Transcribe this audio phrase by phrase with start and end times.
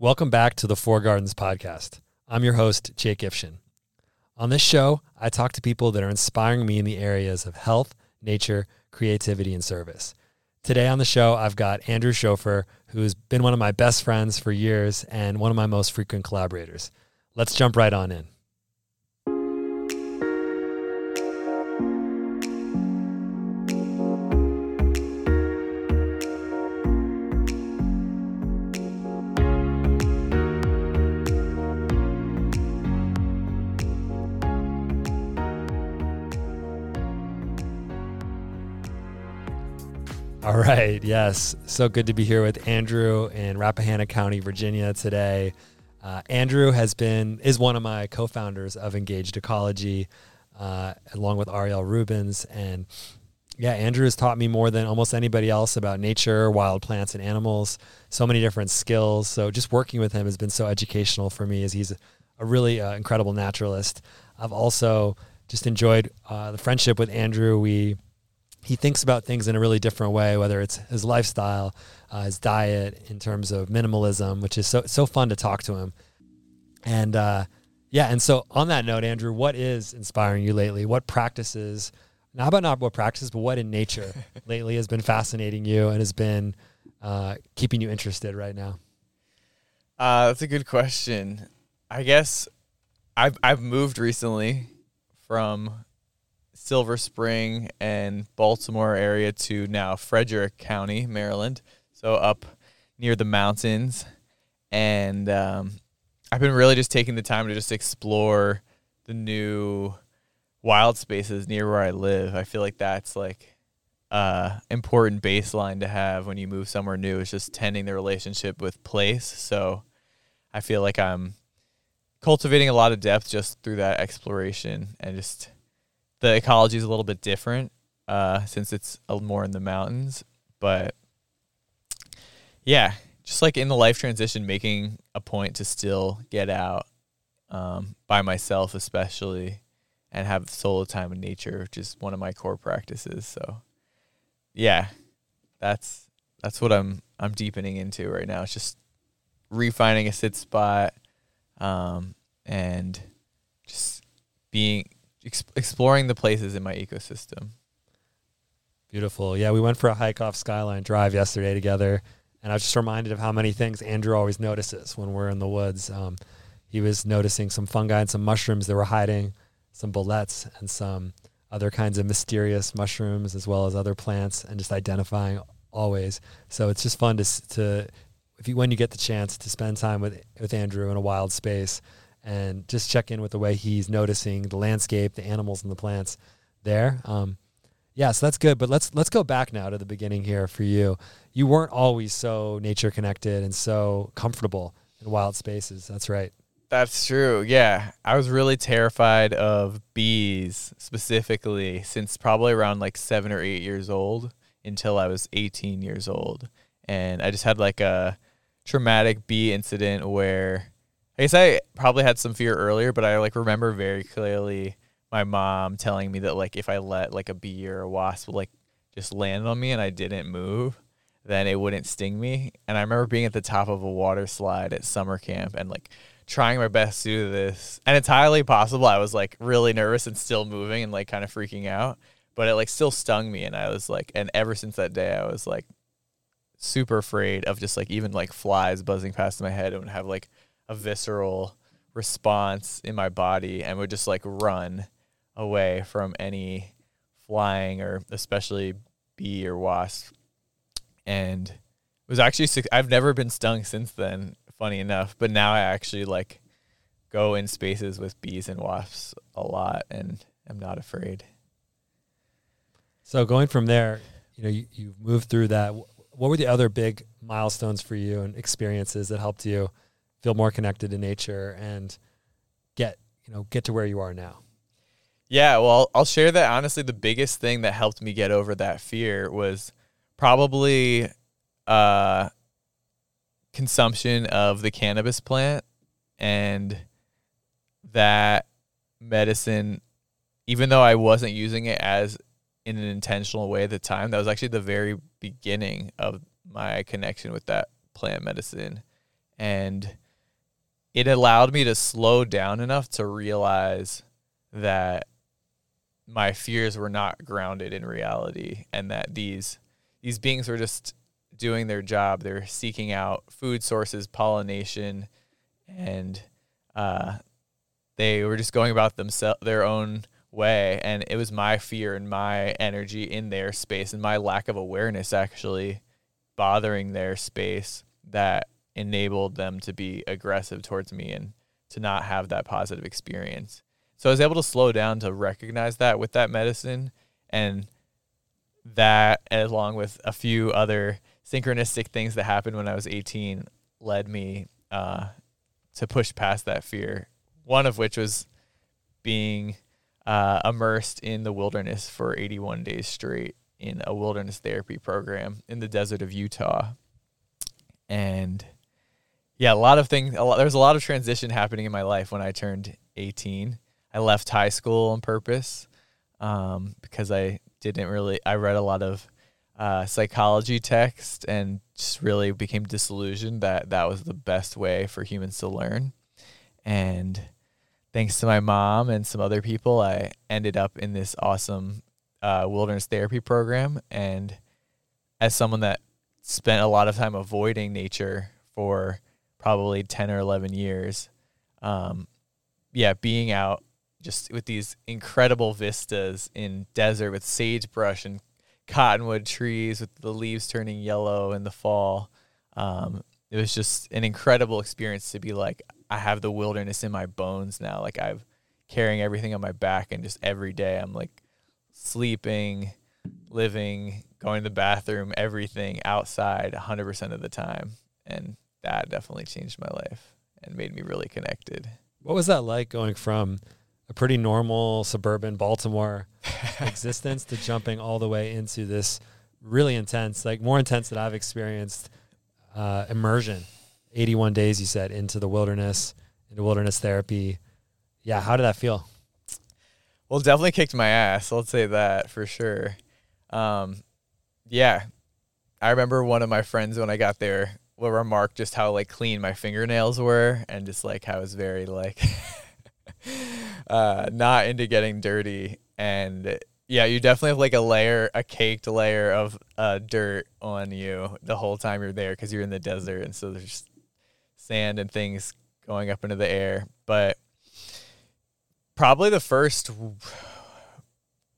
[0.00, 1.98] Welcome back to the Four Gardens podcast.
[2.28, 3.54] I'm your host, Jake Ifshin.
[4.36, 7.56] On this show, I talk to people that are inspiring me in the areas of
[7.56, 10.14] health, nature, creativity, and service.
[10.62, 14.38] Today on the show, I've got Andrew Schofer, who's been one of my best friends
[14.38, 16.92] for years and one of my most frequent collaborators.
[17.34, 18.28] Let's jump right on in.
[40.68, 41.02] Right.
[41.02, 41.56] Yes.
[41.64, 45.54] So good to be here with Andrew in Rappahannock County, Virginia today.
[46.02, 50.08] Uh, Andrew has been is one of my co-founders of Engaged Ecology,
[50.58, 52.44] uh, along with Ariel Rubens.
[52.46, 52.84] And
[53.56, 57.24] yeah, Andrew has taught me more than almost anybody else about nature, wild plants, and
[57.24, 57.78] animals.
[58.10, 59.26] So many different skills.
[59.26, 61.92] So just working with him has been so educational for me, as he's
[62.38, 64.02] a really uh, incredible naturalist.
[64.38, 65.16] I've also
[65.48, 67.58] just enjoyed uh, the friendship with Andrew.
[67.58, 67.96] We
[68.68, 71.74] he thinks about things in a really different way, whether it's his lifestyle,
[72.10, 75.76] uh, his diet, in terms of minimalism, which is so so fun to talk to
[75.76, 75.94] him.
[76.84, 77.46] And uh,
[77.88, 80.84] yeah, and so on that note, Andrew, what is inspiring you lately?
[80.84, 81.92] What practices?
[82.34, 84.12] Not about not what practices, but what in nature
[84.46, 86.54] lately has been fascinating you and has been
[87.00, 88.78] uh, keeping you interested right now?
[89.98, 91.48] Uh, that's a good question.
[91.90, 92.48] I guess
[93.16, 94.66] I've I've moved recently
[95.26, 95.86] from
[96.58, 101.62] Silver Spring and Baltimore area to now Frederick County, Maryland.
[101.92, 102.44] So up
[102.98, 104.04] near the mountains.
[104.70, 105.72] And um,
[106.30, 108.62] I've been really just taking the time to just explore
[109.04, 109.94] the new
[110.62, 112.34] wild spaces near where I live.
[112.34, 113.54] I feel like that's like
[114.10, 118.60] uh important baseline to have when you move somewhere new is just tending the relationship
[118.60, 119.24] with place.
[119.24, 119.84] So
[120.52, 121.34] I feel like I'm
[122.20, 125.50] cultivating a lot of depth just through that exploration and just
[126.20, 127.72] the ecology is a little bit different
[128.06, 130.24] uh, since it's more in the mountains.
[130.60, 130.94] But
[132.64, 136.86] yeah, just like in the life transition, making a point to still get out
[137.50, 139.60] um, by myself, especially,
[140.10, 143.26] and have solo time in nature, which is one of my core practices.
[143.26, 143.62] So
[144.54, 144.88] yeah,
[145.60, 146.08] that's
[146.42, 148.42] that's what I'm I'm deepening into right now.
[148.42, 148.78] It's just
[149.50, 150.94] refining a sit spot
[151.58, 152.14] um,
[152.44, 152.98] and
[153.66, 154.04] just
[154.50, 154.88] being
[155.28, 157.50] ex- exploring the places in my ecosystem.
[158.90, 159.36] Beautiful.
[159.36, 162.02] Yeah, we went for a hike off Skyline Drive yesterday together,
[162.42, 165.38] and I was just reminded of how many things Andrew always notices when we're in
[165.38, 165.90] the woods.
[165.90, 166.16] Um,
[166.66, 169.34] he was noticing some fungi and some mushrooms that were hiding,
[169.72, 171.12] some boletes and some
[171.50, 175.40] other kinds of mysterious mushrooms, as well as other plants, and just identifying
[175.70, 176.20] always.
[176.48, 177.88] So it's just fun to to
[178.38, 181.00] if you when you get the chance to spend time with with Andrew in a
[181.00, 181.82] wild space
[182.28, 185.76] and just check in with the way he's noticing the landscape, the animals, and the
[185.76, 186.18] plants
[186.62, 187.00] there.
[187.06, 187.38] Um,
[187.94, 188.58] yeah, so that's good.
[188.58, 190.98] But let's let's go back now to the beginning here for you.
[191.32, 195.88] You weren't always so nature connected and so comfortable in wild spaces.
[195.88, 196.32] That's right.
[196.68, 197.40] That's true.
[197.40, 197.92] Yeah.
[198.04, 203.88] I was really terrified of bees specifically since probably around like seven or eight years
[203.88, 206.50] old until I was 18 years old.
[206.84, 208.18] And I just had like a
[208.66, 210.72] traumatic bee incident where
[211.18, 214.76] I guess I probably had some fear earlier, but I like remember very clearly
[215.10, 218.28] my mom telling me that like if I let like a bee or a wasp
[218.28, 218.50] like
[218.94, 220.80] just land on me and I didn't move,
[221.24, 222.52] then it wouldn't sting me.
[222.68, 225.68] And I remember being at the top of a water slide at summer camp and
[225.68, 225.90] like
[226.26, 227.80] trying my best to do this.
[227.84, 231.24] And it's highly possible I was like really nervous and still moving and like kind
[231.24, 231.98] of freaking out,
[232.36, 235.16] but it like still stung me and I was like and ever since that day
[235.16, 235.66] I was like
[236.58, 240.28] super afraid of just like even like flies buzzing past my head and have like
[240.68, 241.56] a visceral
[241.94, 244.86] response in my body and would just like run
[245.36, 246.74] away from any
[247.26, 248.74] flying or especially
[249.16, 250.14] bee or wasp.
[251.06, 255.60] And it was actually I've never been stung since then, funny enough, but now I
[255.60, 256.40] actually like
[257.10, 261.24] go in spaces with bees and wasps a lot and I'm not afraid.
[263.02, 264.00] So going from there,
[264.34, 265.74] you know, you, you moved through that.
[265.74, 269.70] What were the other big milestones for you and experiences that helped you
[270.22, 271.98] feel more connected to nature and
[272.74, 274.40] get you know get to where you are now.
[275.28, 278.80] Yeah well i'll share that honestly the biggest thing that helped me get over that
[278.80, 279.72] fear was
[280.16, 281.08] probably
[281.66, 282.30] uh
[283.52, 285.64] consumption of the cannabis plant
[286.18, 286.78] and
[287.92, 288.46] that
[289.00, 289.80] medicine
[290.46, 292.16] even though i wasn't using it as
[292.64, 296.22] in an intentional way at the time that was actually the very beginning of
[296.52, 298.82] my connection with that plant medicine.
[299.38, 299.96] And
[300.94, 304.02] it allowed me to slow down enough to realize
[304.52, 305.06] that
[306.06, 309.58] my fears were not grounded in reality and that these
[310.00, 310.94] these beings were just
[311.36, 312.22] doing their job.
[312.22, 315.08] They're seeking out food sources pollination
[315.66, 316.20] and
[316.74, 317.18] uh,
[317.96, 320.80] they were just going about themselves their own way.
[320.82, 324.56] And it was my fear and my energy in their space and my lack of
[324.56, 325.80] awareness actually
[326.36, 328.48] bothering their space that
[328.78, 331.32] enabled them to be aggressive towards me and
[331.70, 333.62] to not have that positive experience.
[333.96, 336.92] So I was able to slow down to recognize that with that medicine
[337.28, 337.66] and
[338.64, 343.44] that along with a few other synchronistic things that happened when I was 18
[343.80, 345.08] led me uh,
[345.74, 347.08] to push past that fear.
[347.44, 348.26] One of which was
[349.02, 349.56] being
[350.06, 355.58] uh, immersed in the wilderness for 81 days straight in a wilderness therapy program in
[355.58, 356.74] the desert of Utah.
[357.88, 358.44] And
[359.38, 360.12] yeah, a lot of things.
[360.12, 363.58] There was a lot of transition happening in my life when I turned 18.
[363.94, 365.68] I left high school on purpose
[366.20, 368.18] um, because I didn't really.
[368.26, 369.06] I read a lot of
[369.56, 375.04] uh, psychology text and just really became disillusioned that that was the best way for
[375.04, 375.92] humans to learn.
[376.64, 377.20] And
[377.92, 381.82] thanks to my mom and some other people, I ended up in this awesome
[382.22, 383.80] uh, wilderness therapy program.
[383.90, 384.36] And
[385.20, 385.80] as someone that
[386.22, 388.98] spent a lot of time avoiding nature for
[389.38, 391.08] probably 10 or 11 years,
[391.62, 392.06] um,
[392.72, 393.62] yeah, being out
[394.00, 398.20] just with these incredible vistas in desert with sagebrush and
[398.66, 402.10] cottonwood trees with the leaves turning yellow in the fall.
[402.56, 406.92] Um, it was just an incredible experience to be like, I have the wilderness in
[406.92, 407.80] my bones now.
[407.80, 408.24] Like I've
[408.68, 411.22] carrying everything on my back and just every day I'm like
[411.72, 412.72] sleeping,
[413.30, 417.72] living, going to the bathroom, everything outside 100% of the time.
[418.06, 421.68] And that definitely changed my life and made me really connected.
[422.02, 423.38] What was that like going from
[423.88, 426.06] a pretty normal suburban Baltimore
[426.60, 429.00] existence to jumping all the way into this
[429.40, 431.90] really intense, like more intense than I've experienced
[432.54, 433.44] uh, immersion?
[433.94, 435.94] 81 days, you said, into the wilderness,
[436.30, 437.38] into wilderness therapy.
[438.02, 438.86] Yeah, how did that feel?
[440.08, 441.32] Well, definitely kicked my ass.
[441.32, 442.76] Let's say that for sure.
[443.30, 443.76] Um,
[444.46, 444.84] yeah,
[445.60, 448.88] I remember one of my friends when I got there will remark just how like
[448.88, 452.00] clean my fingernails were, and just like how I was very like
[453.70, 455.58] uh, not into getting dirty.
[455.76, 460.72] And yeah, you definitely have like a layer, a caked layer of uh, dirt on
[460.72, 463.64] you the whole time you're there because you're in the desert, and so there's
[464.36, 465.32] sand and things
[465.66, 466.66] going up into the air.
[466.86, 467.18] But
[468.74, 469.70] probably the first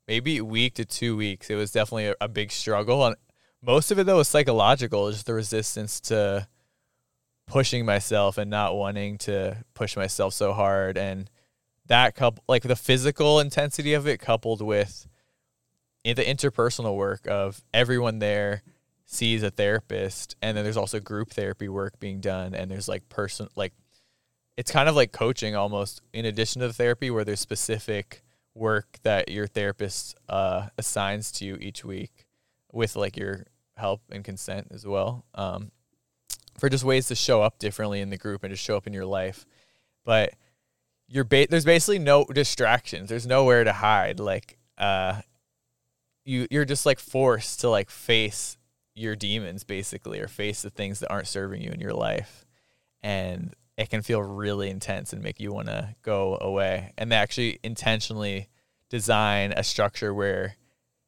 [0.08, 3.06] maybe week to two weeks, it was definitely a, a big struggle.
[3.06, 3.16] And
[3.62, 6.46] most of it though was psychological, just the resistance to
[7.46, 10.96] pushing myself and not wanting to push myself so hard.
[10.96, 11.28] And
[11.86, 15.08] that couple like the physical intensity of it coupled with
[16.04, 18.62] the interpersonal work of everyone there
[19.04, 23.08] sees a therapist and then there's also group therapy work being done and there's like
[23.08, 23.72] person like
[24.56, 28.22] it's kind of like coaching almost in addition to the therapy where there's specific
[28.54, 32.26] work that your therapist uh, assigns to you each week
[32.72, 33.46] with like your
[33.80, 35.70] help and consent as well um,
[36.58, 38.92] for just ways to show up differently in the group and to show up in
[38.92, 39.46] your life.
[40.04, 40.34] But
[41.08, 43.08] you're ba- there's basically no distractions.
[43.08, 44.20] There's nowhere to hide.
[44.20, 45.22] Like uh,
[46.24, 48.56] you you're just like forced to like face
[48.94, 52.44] your demons basically or face the things that aren't serving you in your life.
[53.02, 56.92] And it can feel really intense and make you want to go away.
[56.98, 58.48] And they actually intentionally
[58.90, 60.56] design a structure where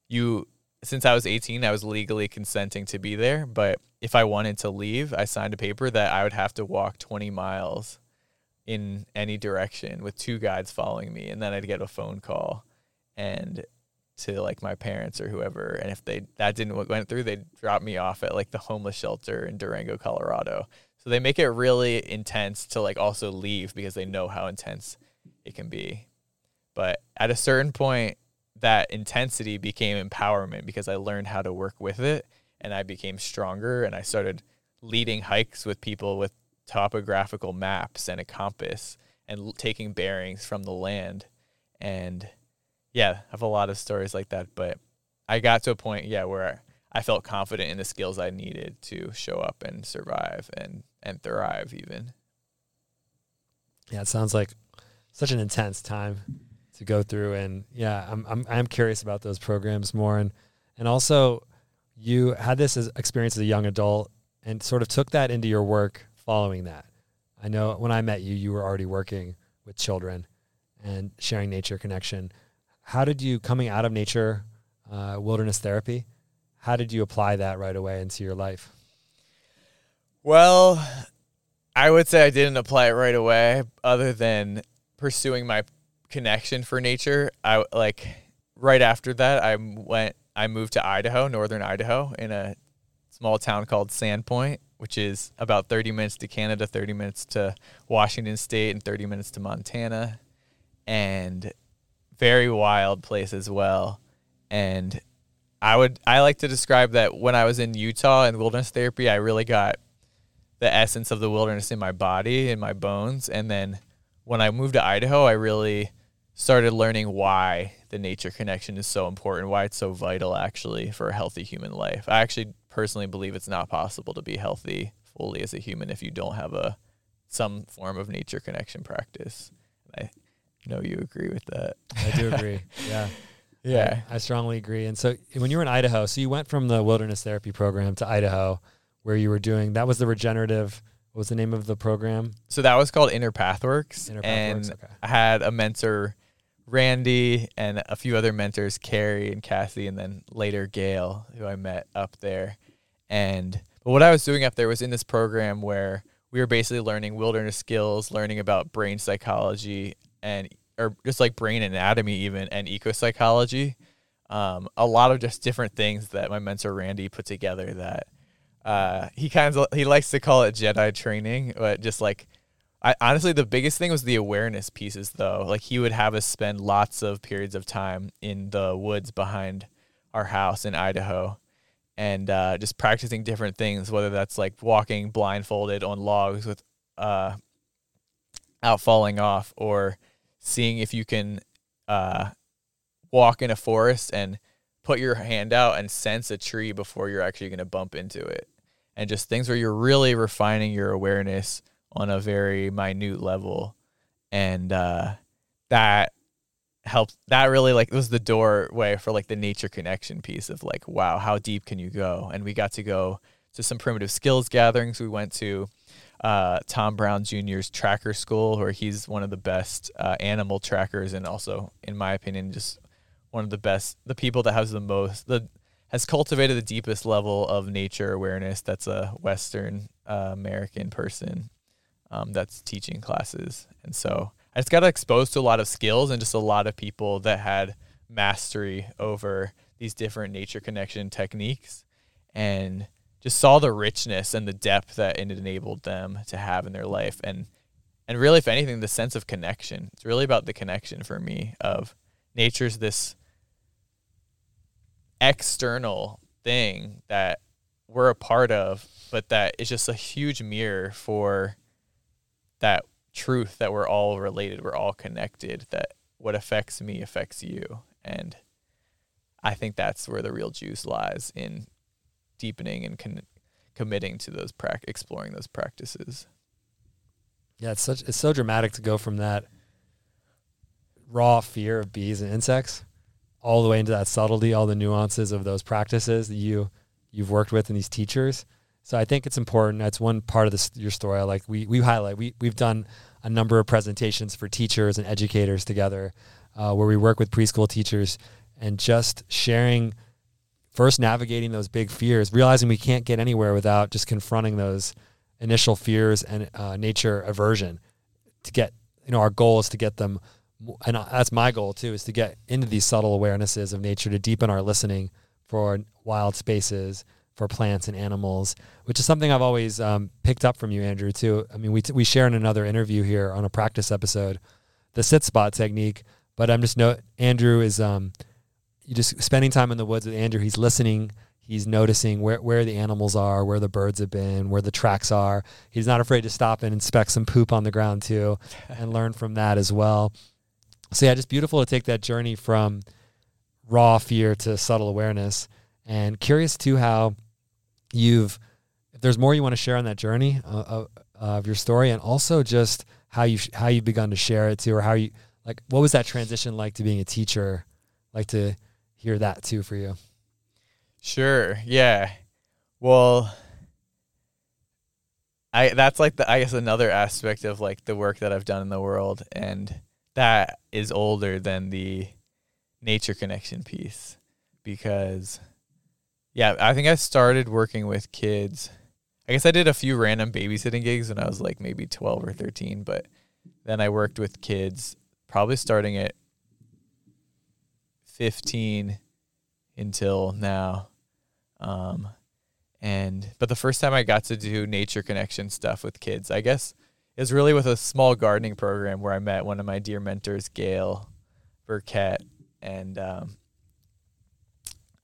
[0.08, 0.48] you,
[0.84, 3.46] since I was 18, I was legally consenting to be there.
[3.46, 6.64] But if I wanted to leave, I signed a paper that I would have to
[6.64, 8.00] walk 20 miles
[8.66, 11.28] in any direction with two guides following me.
[11.28, 12.64] And then I'd get a phone call
[13.16, 13.64] and
[14.18, 15.78] to like my parents or whoever.
[15.80, 18.96] And if they that didn't went through, they'd drop me off at like the homeless
[18.96, 20.66] shelter in Durango, Colorado.
[20.98, 24.96] So they make it really intense to like also leave because they know how intense
[25.44, 26.06] it can be.
[26.74, 28.16] But at a certain point,
[28.62, 32.26] that intensity became empowerment because I learned how to work with it
[32.60, 34.42] and I became stronger and I started
[34.80, 36.32] leading hikes with people with
[36.66, 38.96] topographical maps and a compass
[39.28, 41.26] and taking bearings from the land.
[41.80, 42.28] And
[42.92, 44.54] yeah, I have a lot of stories like that.
[44.54, 44.78] But
[45.28, 48.76] I got to a point, yeah, where I felt confident in the skills I needed
[48.82, 52.12] to show up and survive and and thrive even.
[53.90, 54.50] Yeah, it sounds like
[55.10, 56.20] such an intense time
[56.78, 60.32] to go through and yeah, I'm I'm I'm curious about those programs more and
[60.78, 61.46] and also
[61.96, 64.10] you had this as experience as a young adult
[64.42, 66.86] and sort of took that into your work following that?
[67.42, 70.26] I know when I met you, you were already working with children
[70.82, 72.32] and sharing nature connection.
[72.82, 74.44] How did you coming out of nature
[74.90, 76.06] uh, wilderness therapy?
[76.58, 78.70] How did you apply that right away into your life?
[80.22, 80.84] Well,
[81.74, 84.62] I would say I didn't apply it right away, other than
[84.96, 85.64] pursuing my
[86.12, 87.30] connection for nature.
[87.42, 88.06] I like
[88.54, 90.14] right after that, I went.
[90.36, 92.54] I moved to Idaho, northern Idaho, in a
[93.10, 97.54] small town called Sandpoint, which is about 30 minutes to Canada, 30 minutes to
[97.88, 100.20] Washington State, and 30 minutes to Montana,
[100.86, 101.52] and
[102.18, 104.00] very wild place as well.
[104.50, 105.00] And
[105.60, 109.08] I would I like to describe that when I was in Utah in wilderness therapy,
[109.08, 109.76] I really got
[110.60, 113.80] the essence of the wilderness in my body in my bones, and then
[114.24, 115.90] when I moved to Idaho, I really
[116.42, 121.08] started learning why the nature connection is so important, why it's so vital actually for
[121.08, 122.04] a healthy human life.
[122.08, 126.02] I actually personally believe it's not possible to be healthy fully as a human if
[126.02, 126.76] you don't have a
[127.28, 129.52] some form of nature connection practice.
[129.96, 130.10] I
[130.66, 131.76] know you agree with that.
[131.96, 132.60] I do agree.
[132.88, 133.08] Yeah.
[133.64, 134.00] Yeah.
[134.10, 134.86] I, I strongly agree.
[134.86, 137.94] And so when you were in Idaho, so you went from the wilderness therapy program
[137.96, 138.60] to Idaho
[139.04, 140.82] where you were doing that was the regenerative
[141.12, 142.32] what was the name of the program?
[142.48, 144.10] So that was called Inner Pathworks.
[144.10, 144.92] Inner and okay.
[145.02, 146.16] I had a mentor,
[146.72, 151.54] Randy, and a few other mentors, Carrie and Kathy, and then later Gail, who I
[151.54, 152.56] met up there.
[153.10, 156.46] And but what I was doing up there was in this program where we were
[156.46, 160.48] basically learning wilderness skills, learning about brain psychology and
[160.78, 163.74] or just like brain anatomy even and ecopsychology.
[164.30, 168.06] Um, a lot of just different things that my mentor Randy put together that
[168.64, 172.26] uh, he kind of he likes to call it Jedi training, but just like
[172.84, 175.44] I honestly the biggest thing was the awareness pieces though.
[175.46, 179.66] Like he would have us spend lots of periods of time in the woods behind
[180.12, 181.38] our house in Idaho
[181.96, 186.62] and uh, just practicing different things, whether that's like walking blindfolded on logs with
[186.98, 187.36] uh,
[188.62, 189.96] out falling off or
[190.40, 191.40] seeing if you can
[191.86, 192.30] uh,
[193.12, 194.38] walk in a forest and
[194.82, 198.20] put your hand out and sense a tree before you're actually going to bump into
[198.20, 198.48] it
[198.96, 201.62] and just things where you're really refining your awareness
[201.94, 203.74] on a very minute level.
[204.30, 205.14] And uh,
[205.70, 206.12] that
[206.84, 210.88] helped that really like was the doorway for like the nature connection piece of like
[210.88, 212.30] wow how deep can you go?
[212.32, 213.20] And we got to go
[213.54, 215.00] to some primitive skills gatherings.
[215.00, 215.68] We went to
[216.22, 221.12] uh, tom brown jr's tracker school where he's one of the best uh, animal trackers
[221.12, 222.78] and also in my opinion just
[223.32, 225.48] one of the best the people that has the most the
[225.88, 231.50] has cultivated the deepest level of nature awareness that's a western uh, american person
[232.12, 233.66] um, that's teaching classes.
[233.82, 236.66] And so i just got exposed to a lot of skills and just a lot
[236.66, 237.74] of people that had
[238.08, 241.84] mastery over these different nature connection techniques
[242.34, 242.86] and
[243.20, 246.86] just saw the richness and the depth that it enabled them to have in their
[246.86, 247.20] life.
[247.24, 247.46] And
[248.06, 249.90] and really if anything the sense of connection.
[249.92, 251.94] It's really about the connection for me of
[252.34, 253.16] nature's this
[255.20, 257.40] external thing that
[257.86, 261.56] we're a part of, but that is just a huge mirror for
[262.62, 267.80] that truth that we're all related, we're all connected, that what affects me affects you.
[268.04, 268.36] And
[269.42, 271.66] I think that's where the real juice lies in
[272.38, 273.22] deepening and con-
[273.74, 276.26] committing to those pra- exploring those practices.
[277.58, 279.44] Yeah, it's such it's so dramatic to go from that
[281.10, 282.84] raw fear of bees and insects
[283.40, 286.70] all the way into that subtlety, all the nuances of those practices that you
[287.10, 288.46] you've worked with in these teachers.
[288.82, 289.78] So I think it's important.
[289.78, 291.20] That's one part of this your story.
[291.20, 292.16] I like we we highlight.
[292.16, 292.86] We we've done
[293.22, 296.12] a number of presentations for teachers and educators together,
[296.56, 298.18] uh, where we work with preschool teachers
[298.60, 299.94] and just sharing,
[300.70, 304.94] first navigating those big fears, realizing we can't get anywhere without just confronting those
[305.40, 307.78] initial fears and uh, nature aversion.
[308.44, 308.72] To get
[309.06, 310.18] you know our goal is to get them
[310.86, 314.18] and that's my goal too is to get into these subtle awarenesses of nature to
[314.18, 315.10] deepen our listening
[315.46, 320.56] for wild spaces for plants and animals which is something i've always um, picked up
[320.56, 321.46] from you andrew too.
[321.52, 324.38] I mean we, t- we share in another interview here on a practice episode
[324.94, 326.02] the sit spot technique
[326.36, 328.12] but i'm just no andrew is um,
[328.84, 331.10] you just spending time in the woods with andrew he's listening
[331.42, 335.12] he's noticing where, where the animals are where the birds have been where the tracks
[335.12, 335.44] are.
[335.70, 339.12] He's not afraid to stop and inspect some poop on the ground too and learn
[339.12, 340.12] from that as well.
[340.92, 342.80] So yeah, just beautiful to take that journey from
[343.68, 345.48] raw fear to subtle awareness,
[345.86, 347.14] and curious too how
[347.92, 348.38] you've.
[348.92, 350.84] If there's more you want to share on that journey uh,
[351.14, 354.74] of your story, and also just how you how you've begun to share it too,
[354.74, 355.10] or how you
[355.44, 357.64] like what was that transition like to being a teacher?
[358.12, 358.54] Like to
[358.96, 359.94] hear that too for you.
[361.00, 361.58] Sure.
[361.64, 362.10] Yeah.
[362.80, 363.34] Well,
[365.52, 368.62] I that's like the I guess another aspect of like the work that I've done
[368.62, 369.80] in the world and
[370.14, 372.08] that is older than the
[372.80, 374.18] nature connection piece
[374.62, 375.40] because
[376.34, 378.70] yeah, I think I started working with kids.
[379.28, 382.24] I guess I did a few random babysitting gigs when I was like maybe 12
[382.24, 383.06] or 13, but
[383.64, 384.96] then I worked with kids
[385.28, 386.14] probably starting at
[388.06, 388.98] 15
[389.76, 390.88] until now.
[391.60, 392.08] Um,
[392.80, 396.40] and but the first time I got to do nature connection stuff with kids, I
[396.40, 396.74] guess
[397.16, 400.48] is really with a small gardening program where I met one of my dear mentors,
[400.48, 401.08] Gail
[401.66, 402.22] Burkett,
[402.60, 403.36] and um,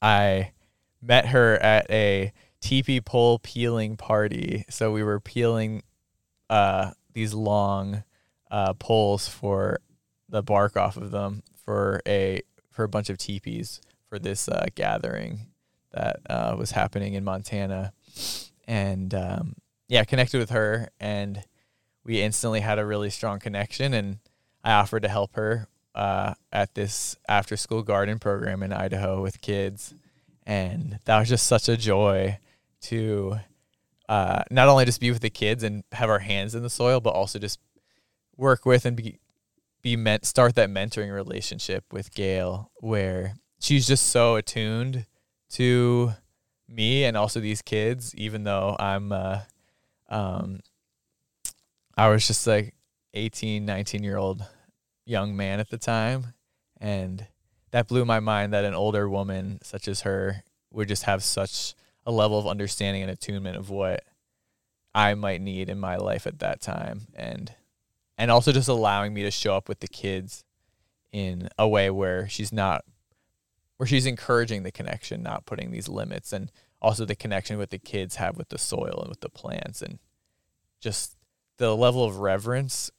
[0.03, 0.53] I
[1.01, 4.65] met her at a teepee pole peeling party.
[4.69, 5.83] So we were peeling
[6.51, 8.05] uh, these long
[8.51, 9.79] uh, poles for
[10.29, 14.67] the bark off of them for a for a bunch of teepees for this uh,
[14.75, 15.49] gathering
[15.93, 17.93] that uh, was happening in Montana,
[18.67, 19.57] and um,
[19.89, 21.45] yeah, connected with her, and
[22.05, 24.19] we instantly had a really strong connection, and
[24.63, 29.41] I offered to help her uh, at this after school garden program in Idaho with
[29.41, 29.95] kids,
[30.49, 32.39] and that was just such a joy
[32.81, 33.39] to
[34.09, 37.01] uh, not only just be with the kids and have our hands in the soil,
[37.01, 37.61] but also just
[38.37, 39.21] work with and be
[39.83, 45.07] be meant start that mentoring relationship with Gail where she's just so attuned
[45.51, 46.13] to
[46.67, 49.41] me and also these kids, even though I'm, uh,
[50.09, 50.61] um,
[51.97, 52.75] I was just like
[53.15, 54.45] 18, 19 year old
[55.07, 56.35] young man at the time.
[56.81, 57.27] And
[57.71, 61.75] that blew my mind that an older woman such as her would just have such
[62.07, 64.05] a level of understanding and attunement of what
[64.95, 67.09] I might need in my life at that time.
[67.15, 67.53] And,
[68.17, 70.45] and also just allowing me to show up with the kids
[71.13, 72.85] in a way where she's not
[73.79, 76.51] where she's encouraging the connection, not putting these limits, and
[76.83, 80.01] also the connection with the kids have with the soil and with the plants, and
[80.81, 81.17] just
[81.59, 82.91] the level of reverence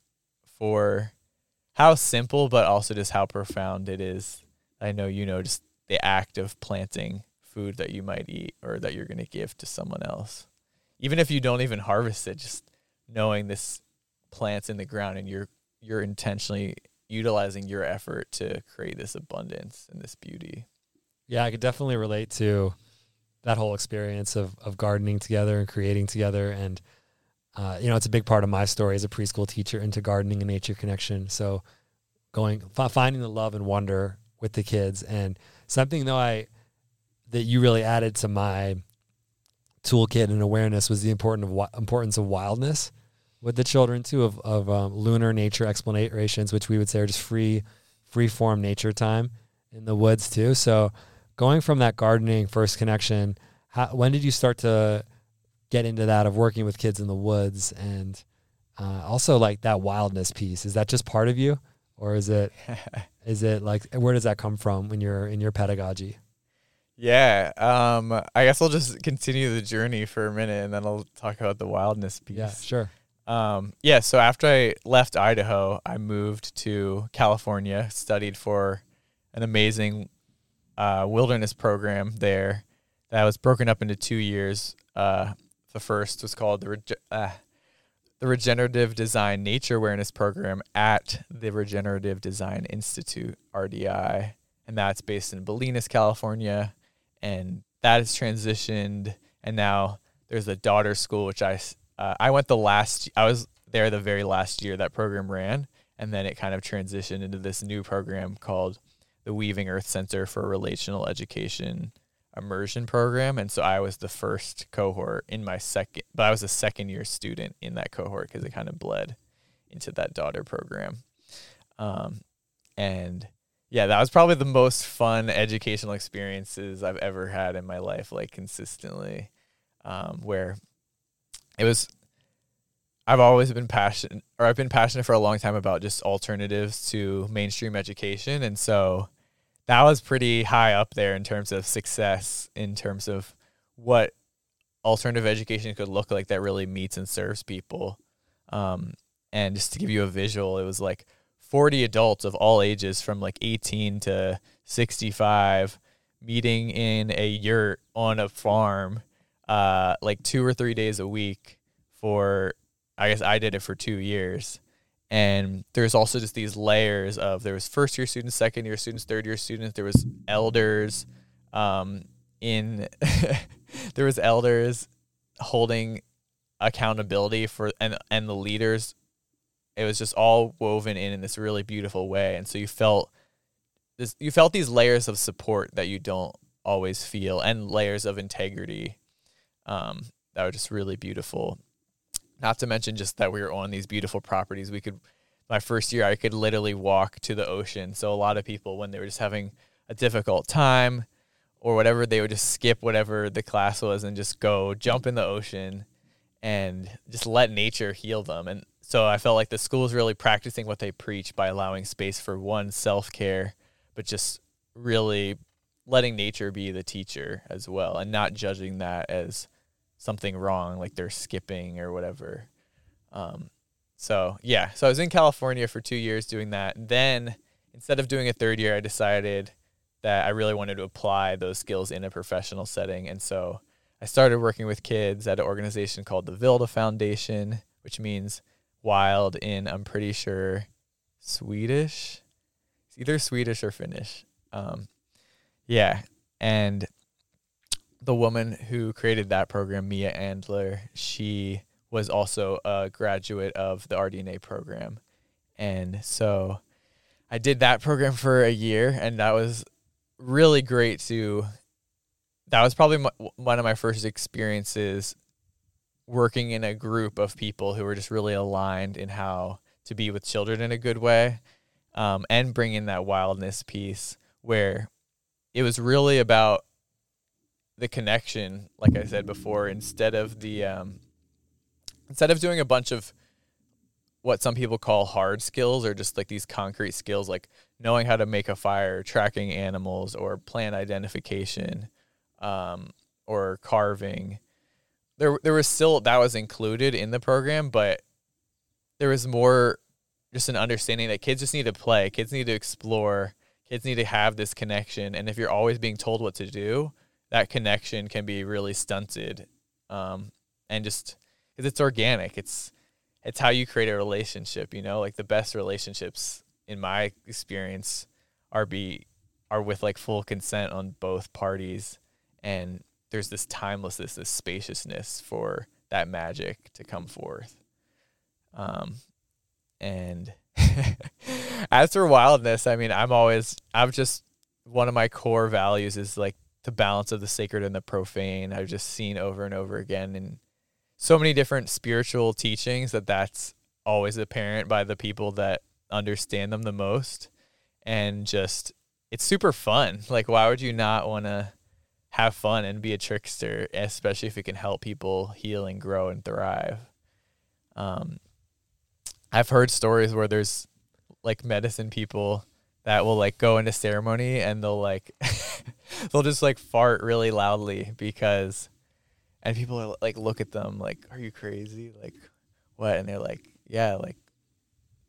[0.58, 1.12] for
[1.74, 4.42] how simple, but also just how profound it is.
[4.82, 8.80] I know you know just the act of planting food that you might eat or
[8.80, 10.48] that you're going to give to someone else.
[11.00, 12.70] Even if you don't even harvest it, just
[13.08, 13.82] knowing this
[14.32, 15.48] plant's in the ground and you're
[15.82, 16.76] you're intentionally
[17.08, 20.66] utilizing your effort to create this abundance and this beauty.
[21.28, 22.74] Yeah, I could definitely relate to
[23.44, 26.82] that whole experience of of gardening together and creating together and
[27.56, 30.02] uh, you know it's a big part of my story as a preschool teacher into
[30.02, 31.64] gardening and nature connection so
[32.32, 35.04] going f- finding the love and wonder with the kids.
[35.04, 36.48] And something though i
[37.30, 38.76] that you really added to my
[39.84, 42.92] toolkit and awareness was the important of importance of wildness
[43.40, 47.06] with the children too of, of um, lunar nature explanations which we would say are
[47.06, 47.64] just free
[48.10, 49.30] free form nature time
[49.72, 50.54] in the woods too.
[50.54, 50.92] So
[51.36, 53.38] going from that gardening first connection
[53.70, 55.04] how, when did you start to
[55.70, 57.72] get into that of working with kids in the woods?
[57.74, 58.22] And
[58.80, 61.60] uh, also like that wildness piece is that just part of you
[62.00, 62.52] or is it
[63.26, 66.18] is it like where does that come from when you're in your pedagogy?
[66.98, 71.06] Yeah um i guess i'll just continue the journey for a minute and then i'll
[71.16, 72.38] talk about the wildness piece.
[72.38, 72.92] yeah sure.
[73.28, 78.82] Um, yeah, so after I left Idaho, I moved to California, studied for
[79.36, 80.10] an amazing
[80.80, 82.64] uh, wilderness program there
[83.12, 84.76] that was broken up into two years.
[84.96, 85.34] Uh,
[85.74, 87.30] the first was called the Rege- uh,
[88.20, 94.34] the Regenerative Design Nature Awareness Program at the Regenerative Design Institute (RDI),
[94.68, 96.74] and that's based in Bolinas, California,
[97.22, 99.16] and that has transitioned.
[99.44, 101.60] And now there's a daughter school, which I
[101.98, 103.10] uh, I went the last.
[103.16, 106.62] I was there the very last year that program ran, and then it kind of
[106.62, 108.80] transitioned into this new program called
[109.24, 111.94] the Weaving Earth Center for Relational Education
[112.40, 113.38] immersion program.
[113.38, 116.90] And so I was the first cohort in my second, but I was a second
[116.90, 119.16] year student in that cohort because it kind of bled
[119.70, 120.98] into that daughter program.
[121.78, 122.22] Um,
[122.76, 123.28] and
[123.70, 128.12] yeah, that was probably the most fun educational experiences I've ever had in my life,
[128.12, 129.30] like consistently,
[129.86, 130.58] um, where
[131.58, 131.88] it was
[133.06, 136.90] I've always been passionate or I've been passionate for a long time about just alternatives
[136.92, 139.10] to mainstream education and so
[139.70, 143.36] that was pretty high up there in terms of success in terms of
[143.76, 144.14] what
[144.84, 148.00] alternative education could look like that really meets and serves people
[148.52, 148.96] um,
[149.32, 151.06] and just to give you a visual it was like
[151.38, 155.80] 40 adults of all ages from like 18 to 65
[156.20, 159.04] meeting in a yurt on a farm
[159.48, 161.60] uh, like two or three days a week
[162.02, 162.54] for
[162.98, 164.60] I guess I did it for two years.
[165.12, 169.06] And there's also just these layers of there was first year students, second year students,
[169.06, 169.74] third year students.
[169.74, 171.08] There was elders,
[171.52, 172.04] um,
[172.42, 172.88] in
[173.96, 174.88] there was elders
[175.40, 176.02] holding
[176.60, 178.96] accountability for and and the leaders
[179.78, 183.12] it was just all woven in in this really beautiful way and so you felt
[183.98, 188.18] this you felt these layers of support that you don't always feel and layers of
[188.18, 188.98] integrity
[189.66, 190.02] um,
[190.34, 191.58] that were just really beautiful
[192.42, 195.00] not to mention just that we were on these beautiful properties we could
[195.50, 198.78] my first year i could literally walk to the ocean so a lot of people
[198.78, 199.52] when they were just having
[199.88, 201.06] a difficult time
[201.62, 205.16] or whatever they would just skip whatever the class was and just go jump in
[205.16, 205.86] the ocean
[206.42, 208.48] and just let nature heal them.
[208.48, 211.86] And so I felt like the school is really practicing what they preach by allowing
[211.86, 213.56] space for one self care,
[213.94, 214.40] but just
[214.74, 215.38] really
[215.86, 219.48] letting nature be the teacher as well and not judging that as
[220.00, 222.46] something wrong, like they're skipping or whatever.
[223.12, 223.52] Um,
[223.96, 226.76] so yeah, so I was in California for two years doing that.
[226.88, 227.36] Then
[227.74, 229.52] instead of doing a third year, I decided
[230.02, 233.08] that I really wanted to apply those skills in a professional setting.
[233.08, 233.60] And so
[234.02, 238.42] I started working with kids at an organization called the Vilda Foundation, which means
[238.82, 240.66] wild in, I'm pretty sure,
[241.20, 242.22] Swedish.
[242.88, 244.26] It's either Swedish or Finnish.
[244.54, 244.88] Um,
[245.68, 246.04] yeah.
[246.40, 246.86] And
[248.02, 253.96] the woman who created that program, Mia Andler, she was also a graduate of the
[253.96, 255.00] RDNA program.
[255.58, 256.62] And so
[257.30, 259.66] I did that program for a year, and that was
[260.18, 261.46] really great to
[262.50, 265.16] that was probably my, one of my first experiences
[266.08, 270.10] working in a group of people who were just really aligned in how to be
[270.10, 271.40] with children in a good way
[271.94, 274.90] um, and bring in that wildness piece where
[275.54, 276.66] it was really about
[277.80, 281.00] the connection like i said before instead of the um,
[282.08, 283.14] instead of doing a bunch of
[284.22, 287.48] what some people call hard skills or just like these concrete skills like
[287.80, 291.88] knowing how to make a fire tracking animals or plant identification
[292.40, 292.92] um,
[293.26, 294.40] or carving.
[295.18, 298.02] There, there was still that was included in the program, but
[299.00, 299.80] there was more
[300.34, 303.34] just an understanding that kids just need to play, kids need to explore,
[303.70, 305.16] kids need to have this connection.
[305.16, 306.92] And if you're always being told what to do,
[307.32, 309.48] that connection can be really stunted.
[309.90, 310.32] Um,
[310.70, 311.16] and just
[311.56, 312.72] because it's organic, it's
[313.24, 314.74] it's how you create a relationship.
[314.74, 318.08] You know, like the best relationships in my experience
[318.52, 319.08] are be
[319.52, 322.00] are with like full consent on both parties
[322.44, 327.64] and there's this timelessness, this spaciousness for that magic to come forth.
[328.54, 328.96] Um,
[329.80, 330.34] and
[331.72, 334.24] as for wildness, I mean, I'm always, I've just,
[334.64, 338.54] one of my core values is like the balance of the sacred and the profane.
[338.54, 340.40] I've just seen over and over again in
[340.98, 343.54] so many different spiritual teachings that that's
[343.86, 347.30] always apparent by the people that understand them the most.
[347.84, 348.74] And just,
[349.10, 350.00] it's super fun.
[350.10, 351.54] Like, why would you not want to?
[352.10, 356.10] have fun and be a trickster, especially if it can help people heal and grow
[356.10, 356.80] and thrive.
[357.76, 358.20] Um,
[359.32, 360.68] I've heard stories where there's
[361.24, 362.46] like medicine people
[362.84, 365.12] that will like go into ceremony and they'll like
[366.12, 368.70] they'll just like fart really loudly because
[369.44, 372.16] and people are like look at them like are you crazy like
[372.76, 374.18] what and they're like yeah like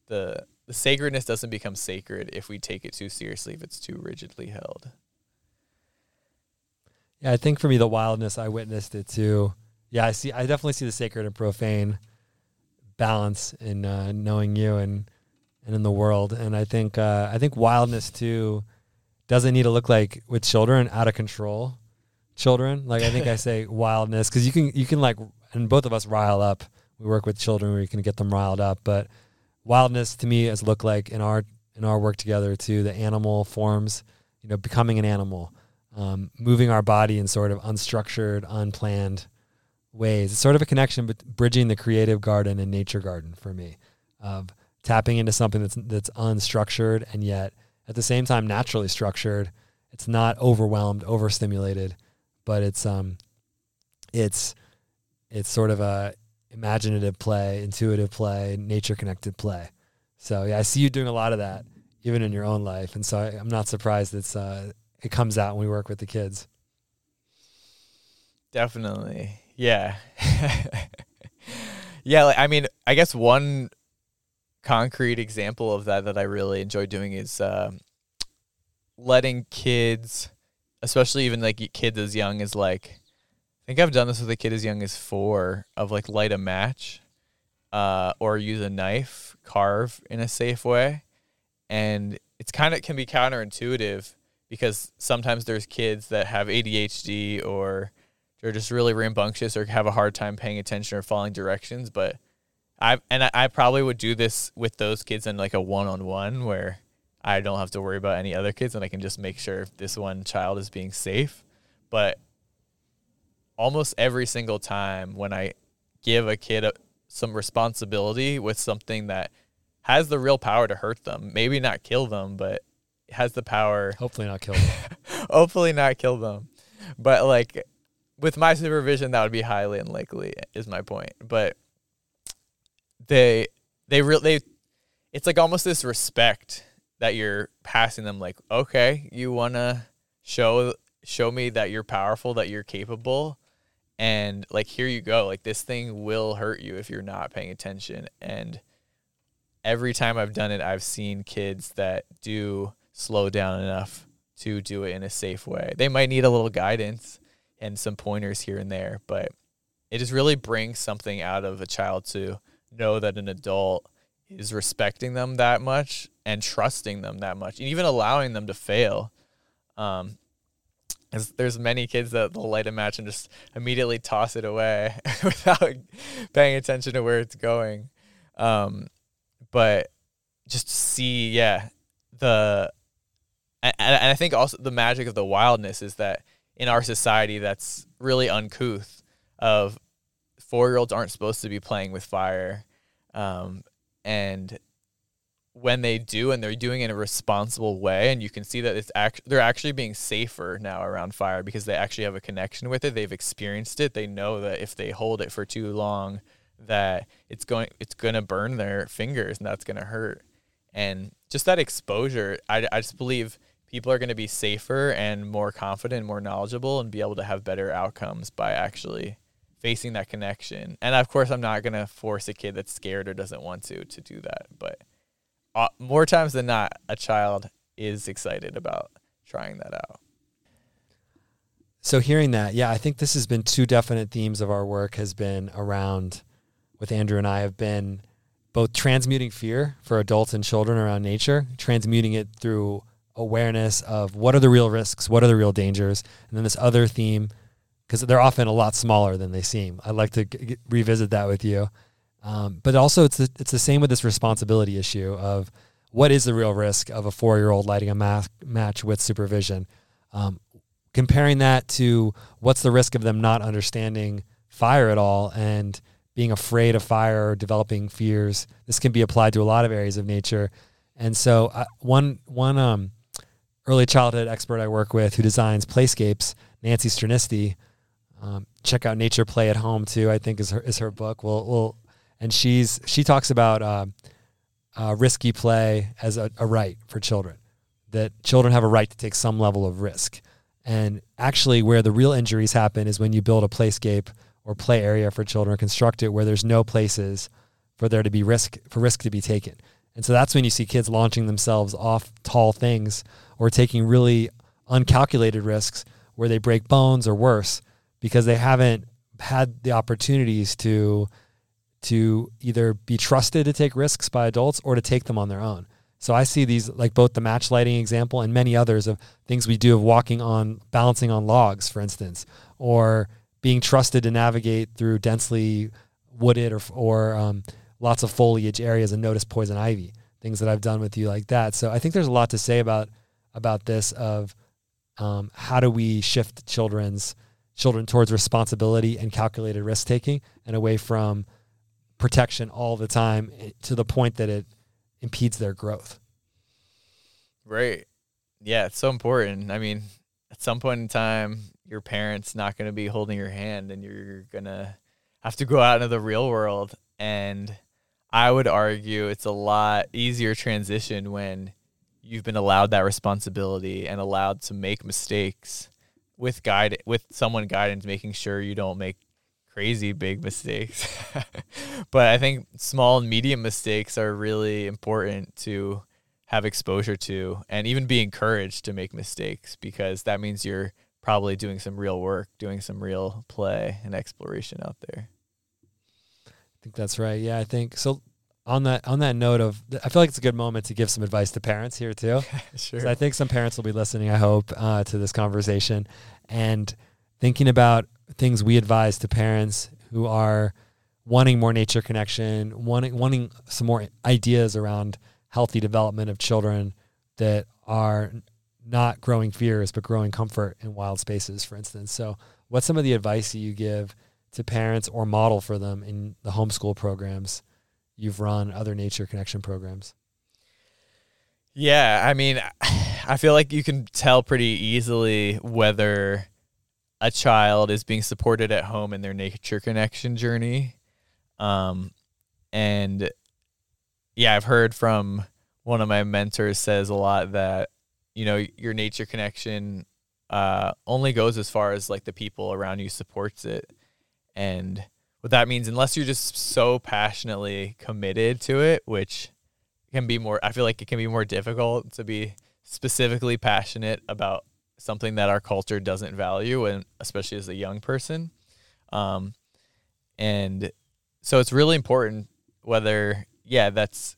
[0.07, 3.99] the the sacredness doesn't become sacred if we take it too seriously if it's too
[4.01, 4.91] rigidly held
[7.21, 9.55] yeah, I think for me the wildness I witnessed it too.
[9.91, 10.33] Yeah, I see.
[10.33, 11.99] I definitely see the sacred and profane
[12.97, 15.11] balance in uh, knowing you and
[15.67, 16.33] and in the world.
[16.33, 18.65] And I think uh, I think wildness too
[19.31, 21.79] doesn't need to look like with children out of control
[22.35, 22.85] children.
[22.85, 25.19] Like I think I say wildness because you can you can like
[25.53, 26.65] and both of us rile up.
[26.99, 29.07] We work with children where you can get them riled up, but
[29.63, 31.45] wildness to me has looked like in our
[31.77, 34.03] in our work together too the animal forms.
[34.43, 35.55] You know, becoming an animal
[35.95, 39.29] um, moving our body in sort of unstructured, unplanned
[39.93, 40.33] ways.
[40.33, 43.77] It's sort of a connection, but bridging the creative garden and nature garden for me,
[44.19, 44.49] of
[44.83, 47.53] tapping into something that's that's unstructured and yet
[47.91, 49.51] at the same time naturally structured.
[49.93, 51.97] It's not overwhelmed, overstimulated,
[52.45, 53.19] but it's um,
[54.13, 54.55] it's
[55.29, 56.15] it's sort of a
[56.53, 59.71] imaginative play, intuitive play, nature connected play.
[60.19, 61.65] So yeah, I see you doing a lot of that
[62.05, 64.71] even in your own life, and so I, am not surprised it's uh,
[65.03, 66.47] it comes out when we work with the kids.
[68.53, 69.33] Definitely.
[69.57, 69.97] Yeah.
[72.05, 73.69] yeah, like, I mean, I guess one
[74.63, 77.71] concrete example of that that I really enjoy doing is uh,
[78.97, 80.31] letting kids,
[80.83, 83.01] especially even like kids as young as like,
[83.63, 86.33] I think I've done this with a kid as young as four, of like light
[86.33, 87.01] a match
[87.73, 91.05] uh, or use a knife, carve in a safe way.
[91.69, 94.15] And it's kind of can be counterintuitive
[94.49, 97.93] because sometimes there's kids that have ADHD or
[98.41, 101.91] they're just really rambunctious or have a hard time paying attention or following directions.
[101.91, 102.17] But
[102.81, 105.87] I and I, I probably would do this with those kids in like a one
[105.87, 106.79] on one where
[107.23, 109.67] I don't have to worry about any other kids and I can just make sure
[109.77, 111.45] this one child is being safe.
[111.91, 112.19] But
[113.57, 115.53] almost every single time when I
[116.03, 116.73] give a kid a,
[117.09, 119.31] some responsibility with something that
[119.83, 122.63] has the real power to hurt them, maybe not kill them, but
[123.11, 123.93] has the power.
[123.99, 124.71] Hopefully not kill them.
[125.31, 126.49] hopefully not kill them.
[126.99, 127.63] But like
[128.19, 130.35] with my supervision, that would be highly unlikely.
[130.55, 131.13] Is my point.
[131.23, 131.57] But
[133.11, 133.49] they
[133.89, 134.41] they really
[135.13, 136.65] it's like almost this respect
[137.01, 138.21] that you're passing them.
[138.21, 139.87] Like, okay, you wanna
[140.23, 143.39] show show me that you're powerful, that you're capable,
[143.99, 145.27] and like here you go.
[145.27, 148.09] Like this thing will hurt you if you're not paying attention.
[148.21, 148.61] And
[149.65, 154.07] every time I've done it, I've seen kids that do slow down enough
[154.39, 155.75] to do it in a safe way.
[155.77, 157.19] They might need a little guidance
[157.59, 159.33] and some pointers here and there, but
[159.91, 163.87] it just really brings something out of a child to know that an adult
[164.29, 168.55] is respecting them that much and trusting them that much and even allowing them to
[168.55, 169.13] fail.
[169.77, 170.19] Um,
[171.37, 175.75] there's many kids that they'll light a match and just immediately toss it away without
[176.33, 177.91] paying attention to where it's going.
[178.37, 178.87] Um,
[179.51, 179.89] but
[180.47, 181.69] just see, yeah,
[182.17, 182.73] the
[183.63, 186.23] and, and I think also the magic of the wildness is that
[186.57, 189.03] in our society that's really uncouth
[189.39, 189.79] of
[190.51, 192.65] four year olds aren't supposed to be playing with fire
[193.15, 193.63] um,
[194.05, 194.59] and
[195.53, 198.61] when they do and they're doing it in a responsible way and you can see
[198.61, 202.21] that it's act- they're actually being safer now around fire because they actually have a
[202.21, 202.95] connection with it.
[202.95, 203.95] They've experienced it.
[203.95, 206.21] They know that if they hold it for too long
[206.59, 210.23] that it's going it's going to burn their fingers and that's going to hurt.
[210.73, 215.31] And just that exposure I, I just believe people are going to be safer and
[215.31, 219.17] more confident, more knowledgeable, and be able to have better outcomes by actually
[219.61, 220.77] facing that connection.
[220.83, 223.63] And of course, I'm not going to force a kid that's scared or doesn't want
[223.65, 224.83] to to do that, but
[225.55, 228.91] uh, more times than not, a child is excited about
[229.27, 230.01] trying that out.
[231.81, 234.97] So hearing that, yeah, I think this has been two definite themes of our work
[234.97, 236.23] has been around
[236.79, 238.03] with Andrew and I have been
[238.53, 242.83] both transmuting fear for adults and children around nature, transmuting it through
[243.17, 246.57] awareness of what are the real risks, what are the real dangers, and then this
[246.61, 247.29] other theme
[247.91, 249.81] because they're often a lot smaller than they seem.
[249.85, 251.71] I'd like to g- revisit that with you,
[252.23, 255.51] um, but also it's the, it's the same with this responsibility issue of
[255.91, 259.01] what is the real risk of a four year old lighting a ma- match with
[259.01, 259.67] supervision.
[260.13, 260.39] Um,
[260.95, 265.81] comparing that to what's the risk of them not understanding fire at all and
[266.15, 268.47] being afraid of fire or developing fears.
[268.67, 270.53] This can be applied to a lot of areas of nature.
[270.95, 272.93] And so uh, one one um,
[273.67, 277.57] early childhood expert I work with who designs playscapes, Nancy Striniste.
[278.21, 280.11] Um, check out Nature Play at Home too.
[280.11, 281.23] I think is her is her book.
[281.23, 281.77] We'll, we'll
[282.21, 283.87] and she's she talks about uh,
[284.77, 287.37] uh, risky play as a, a right for children.
[287.91, 290.21] That children have a right to take some level of risk.
[290.65, 294.09] And actually, where the real injuries happen is when you build a playscape
[294.45, 297.31] or play area for children, construct it where there's no places
[297.77, 299.55] for there to be risk for risk to be taken.
[299.97, 303.03] And so that's when you see kids launching themselves off tall things
[303.39, 304.29] or taking really
[304.69, 307.63] uncalculated risks where they break bones or worse
[308.01, 308.85] because they haven't
[309.19, 311.07] had the opportunities to
[311.83, 315.41] to either be trusted to take risks by adults or to take them on their
[315.41, 315.67] own.
[315.99, 319.47] So I see these like both the match lighting example and many others of things
[319.47, 322.27] we do of walking on balancing on logs, for instance,
[322.59, 323.09] or
[323.43, 325.71] being trusted to navigate through densely
[326.19, 327.43] wooded or or um,
[327.81, 329.93] lots of foliage areas and notice poison ivy.
[330.21, 331.55] Things that I've done with you like that.
[331.55, 332.89] So I think there's a lot to say about
[333.35, 334.35] about this of
[334.99, 337.15] um, how do we shift children's
[337.61, 341.27] children towards responsibility and calculated risk taking and away from
[341.99, 344.47] protection all the time eh, to the point that it
[345.03, 346.01] impedes their growth.
[347.45, 347.87] Right.
[348.41, 349.51] Yeah, it's so important.
[349.51, 349.83] I mean,
[350.31, 353.85] at some point in time, your parents not going to be holding your hand and
[353.85, 354.75] you're going to
[355.21, 357.55] have to go out into the real world and
[358.13, 361.53] I would argue it's a lot easier transition when
[362.03, 365.69] you've been allowed that responsibility and allowed to make mistakes
[366.21, 368.97] with guide with someone guidance making sure you don't make
[369.53, 370.87] crazy big mistakes.
[371.91, 375.83] But i think small and medium mistakes are really important to
[376.27, 381.35] have exposure to and even be encouraged to make mistakes because that means you're probably
[381.35, 385.09] doing some real work doing some real play and exploration out there.
[386.29, 387.21] I think that's right.
[387.21, 388.01] Yeah i think so
[388.51, 390.91] on that on that note of I feel like it's a good moment to give
[390.91, 392.21] some advice to parents here too.
[392.57, 392.87] sure.
[392.87, 394.11] I think some parents will be listening.
[394.11, 395.87] I hope uh, to this conversation
[396.29, 396.75] and
[397.21, 397.87] thinking about
[398.17, 400.53] things we advise to parents who are
[401.07, 406.75] wanting more nature connection, wanting wanting some more ideas around healthy development of children
[407.19, 408.13] that are
[408.67, 411.93] not growing fears but growing comfort in wild spaces, for instance.
[411.93, 413.95] So, what's some of the advice that you give
[414.33, 417.45] to parents or model for them in the homeschool programs
[418.01, 419.95] you've run, other nature connection programs?
[421.55, 426.27] Yeah, I mean, I feel like you can tell pretty easily whether
[427.01, 430.77] a child is being supported at home in their nature connection journey.
[431.39, 431.93] Um,
[432.53, 433.11] and
[434.15, 435.25] yeah, I've heard from
[435.63, 437.71] one of my mentors says a lot that
[438.15, 439.87] you know your nature connection
[440.29, 443.73] uh, only goes as far as like the people around you supports it,
[444.37, 444.85] and
[445.21, 449.31] what that means, unless you're just so passionately committed to it, which
[449.93, 450.41] can be more.
[450.43, 454.45] I feel like it can be more difficult to be specifically passionate about
[454.79, 458.31] something that our culture doesn't value, and especially as a young person.
[458.93, 459.35] Um,
[460.19, 460.71] and
[461.23, 462.29] so it's really important
[462.63, 464.17] whether yeah that's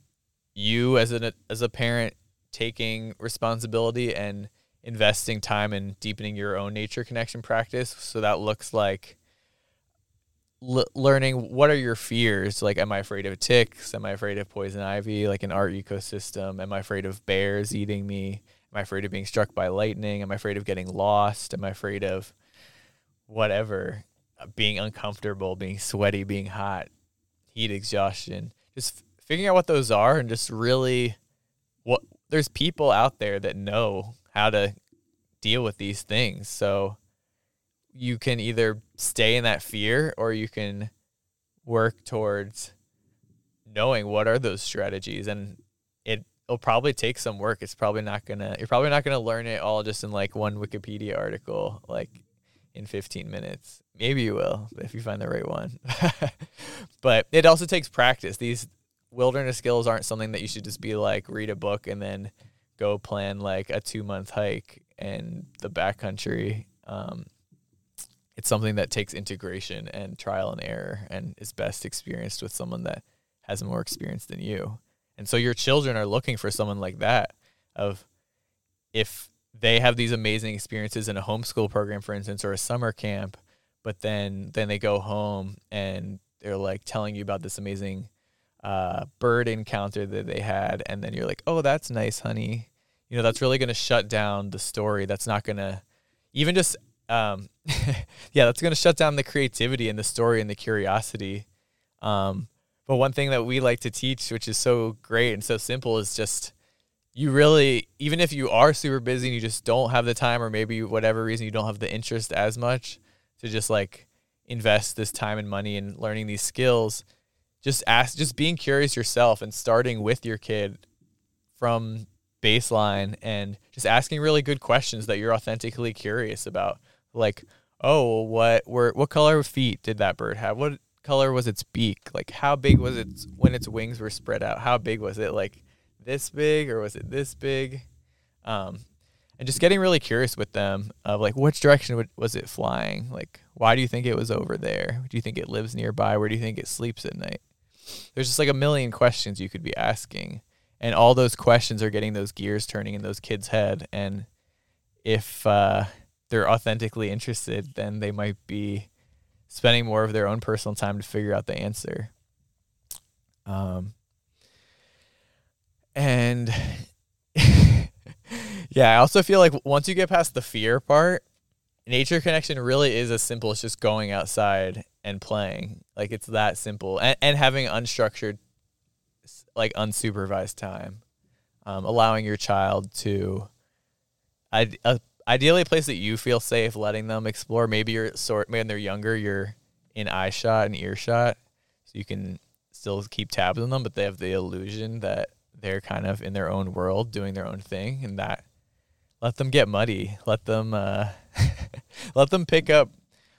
[0.54, 2.14] you as a as a parent
[2.50, 4.48] taking responsibility and
[4.82, 9.16] investing time in deepening your own nature connection practice so that looks like
[10.62, 12.62] l- learning what are your fears?
[12.62, 13.94] Like am i afraid of ticks?
[13.94, 15.28] Am i afraid of poison ivy?
[15.28, 18.42] Like an art ecosystem am i afraid of bears eating me?
[18.72, 20.22] Am i afraid of being struck by lightning?
[20.22, 21.54] Am i afraid of getting lost?
[21.54, 22.32] Am i afraid of
[23.26, 24.04] whatever?
[24.38, 26.88] Uh, being uncomfortable being sweaty being hot
[27.46, 28.52] heat exhaustion.
[28.74, 31.16] Just f- figuring out what those are and just really
[31.82, 34.74] what there's people out there that know how to
[35.42, 36.48] deal with these things.
[36.48, 36.96] So
[37.92, 40.90] you can either stay in that fear or you can
[41.64, 42.72] work towards
[43.66, 45.26] knowing what are those strategies.
[45.26, 45.56] And
[46.04, 47.58] it will probably take some work.
[47.60, 50.56] It's probably not gonna you're probably not gonna learn it all just in like one
[50.56, 52.10] wikipedia article like
[52.74, 53.82] in 15 minutes.
[53.98, 55.78] Maybe you will if you find the right one.
[57.02, 58.36] But it also takes practice.
[58.38, 58.68] These
[59.10, 62.30] wilderness skills aren't something that you should just be like read a book and then
[62.78, 67.26] go plan like a two month hike in the backcountry um,
[68.42, 72.82] it's something that takes integration and trial and error and is best experienced with someone
[72.82, 73.04] that
[73.42, 74.80] has more experience than you.
[75.16, 77.34] And so your children are looking for someone like that
[77.76, 78.04] of
[78.92, 82.90] if they have these amazing experiences in a homeschool program for instance or a summer
[82.90, 83.36] camp,
[83.84, 88.08] but then then they go home and they're like telling you about this amazing
[88.64, 92.70] uh, bird encounter that they had and then you're like, "Oh, that's nice, honey."
[93.08, 95.06] You know, that's really going to shut down the story.
[95.06, 95.80] That's not going to
[96.32, 96.76] even just
[97.12, 97.48] um,
[98.32, 101.46] yeah, that's going to shut down the creativity and the story and the curiosity.
[102.00, 102.48] Um,
[102.86, 105.98] but one thing that we like to teach, which is so great and so simple,
[105.98, 106.52] is just
[107.12, 110.42] you really, even if you are super busy and you just don't have the time,
[110.42, 112.98] or maybe whatever reason you don't have the interest as much
[113.40, 114.08] to just like
[114.46, 117.04] invest this time and money in learning these skills,
[117.62, 120.78] just ask, just being curious yourself and starting with your kid
[121.56, 122.06] from
[122.42, 126.78] baseline and just asking really good questions that you're authentically curious about
[127.14, 127.44] like
[127.80, 130.56] oh what were what color of feet did that bird have?
[130.56, 132.10] What color was its beak?
[132.14, 135.32] Like how big was it when its wings were spread out how big was it?
[135.32, 135.62] Like
[136.04, 137.82] this big or was it this big?
[138.44, 138.80] Um
[139.38, 143.10] and just getting really curious with them of like which direction was it flying?
[143.10, 145.04] Like why do you think it was over there?
[145.08, 146.16] Do you think it lives nearby?
[146.16, 147.40] Where do you think it sleeps at night?
[148.14, 150.42] There's just like a million questions you could be asking
[150.82, 154.26] and all those questions are getting those gears turning in those kids head and
[155.04, 155.84] if uh
[156.32, 158.88] they're authentically interested, then they might be
[159.48, 162.08] spending more of their own personal time to figure out the answer.
[163.44, 163.92] Um,
[165.94, 166.48] and
[168.70, 171.22] yeah, I also feel like once you get past the fear part,
[171.86, 175.84] nature connection really is as simple as just going outside and playing.
[175.94, 178.38] Like it's that simple, and, and having unstructured,
[179.54, 181.02] like unsupervised time,
[181.66, 183.48] um, allowing your child to.
[184.50, 187.66] I, a ideally a place that you feel safe letting them explore.
[187.66, 189.56] Maybe you're sort when they're younger, you're
[189.94, 191.36] in eye shot and earshot,
[191.84, 192.38] so you can
[192.70, 195.30] still keep tabs on them, but they have the illusion that
[195.60, 198.44] they're kind of in their own world doing their own thing, and that
[199.20, 200.18] let them get muddy.
[200.26, 201.10] Let them uh,
[202.14, 202.90] let them pick up,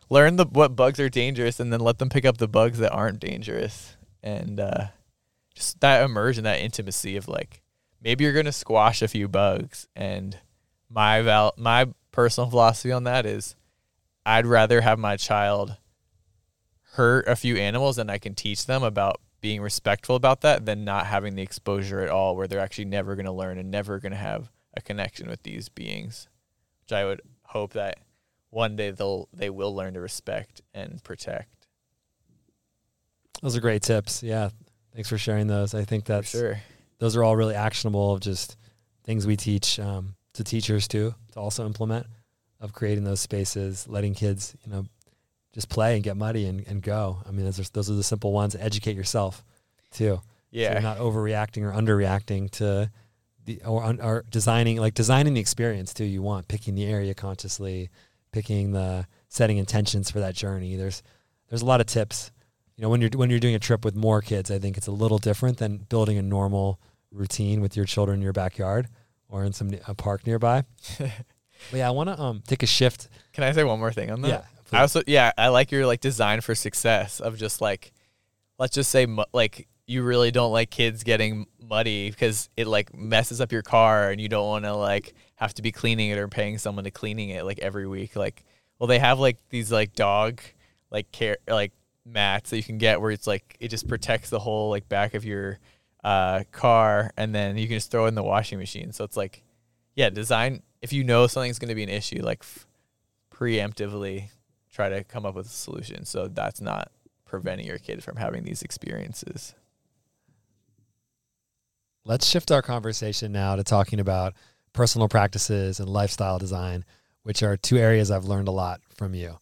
[0.09, 2.91] learn the what bugs are dangerous, and then let them pick up the bugs that
[2.91, 4.87] aren't dangerous, and uh,
[5.53, 7.61] just that immersion, that intimacy of like
[8.01, 10.37] maybe you're gonna squash a few bugs and
[10.93, 13.55] my val my personal philosophy on that is
[14.25, 15.75] I'd rather have my child
[16.93, 20.85] hurt a few animals and I can teach them about being respectful about that than
[20.85, 23.99] not having the exposure at all where they're actually never going to learn and never
[23.99, 26.29] going to have a connection with these beings
[26.83, 27.97] which I would hope that
[28.49, 31.67] one day they'll they will learn to respect and protect.
[33.41, 34.21] Those are great tips.
[34.21, 34.49] Yeah.
[34.93, 35.73] Thanks for sharing those.
[35.73, 36.59] I think For that's sure.
[36.99, 38.57] those are all really actionable of just
[39.03, 42.05] things we teach um, to teachers too to also implement
[42.59, 44.85] of creating those spaces letting kids you know
[45.53, 47.19] just play and get muddy and, and go.
[47.27, 48.55] I mean those are, those are the simple ones.
[48.55, 49.43] Educate yourself
[49.91, 50.15] too.
[50.15, 50.73] So Yeah.
[50.73, 52.89] you're not overreacting or underreacting to
[53.45, 57.89] the or, or designing like designing the experience too you want picking the area consciously
[58.31, 60.75] picking the setting intentions for that journey.
[60.75, 61.03] There's
[61.49, 62.31] there's a lot of tips.
[62.75, 64.87] You know when you're when you're doing a trip with more kids i think it's
[64.87, 66.79] a little different than building a normal
[67.11, 68.87] routine with your children in your backyard
[69.33, 70.63] or in some a park nearby.
[71.71, 73.07] But yeah i want to um take a shift.
[73.31, 74.27] Can I say one more thing on that?
[74.27, 74.41] yeah
[74.73, 77.93] I also yeah, I like your like design for success of just like
[78.57, 83.39] let's just say like you really don't like kids getting muddy because it like messes
[83.39, 86.27] up your car and you don't want to like have to be cleaning it or
[86.27, 88.43] paying someone to cleaning it like every week like
[88.79, 90.41] well they have like these like dog
[90.89, 91.71] like care like
[92.05, 95.13] mats that you can get where it's like it just protects the whole like back
[95.13, 95.59] of your
[96.03, 99.15] uh car and then you can just throw it in the washing machine so it's
[99.15, 99.43] like
[99.95, 102.67] yeah design if you know something's going to be an issue like f-
[103.33, 104.29] preemptively
[104.71, 106.91] try to come up with a solution so that's not
[107.33, 109.55] preventing your kid from having these experiences.
[112.05, 114.35] Let's shift our conversation now to talking about
[114.71, 116.85] personal practices and lifestyle design,
[117.23, 119.39] which are two areas I've learned a lot from you.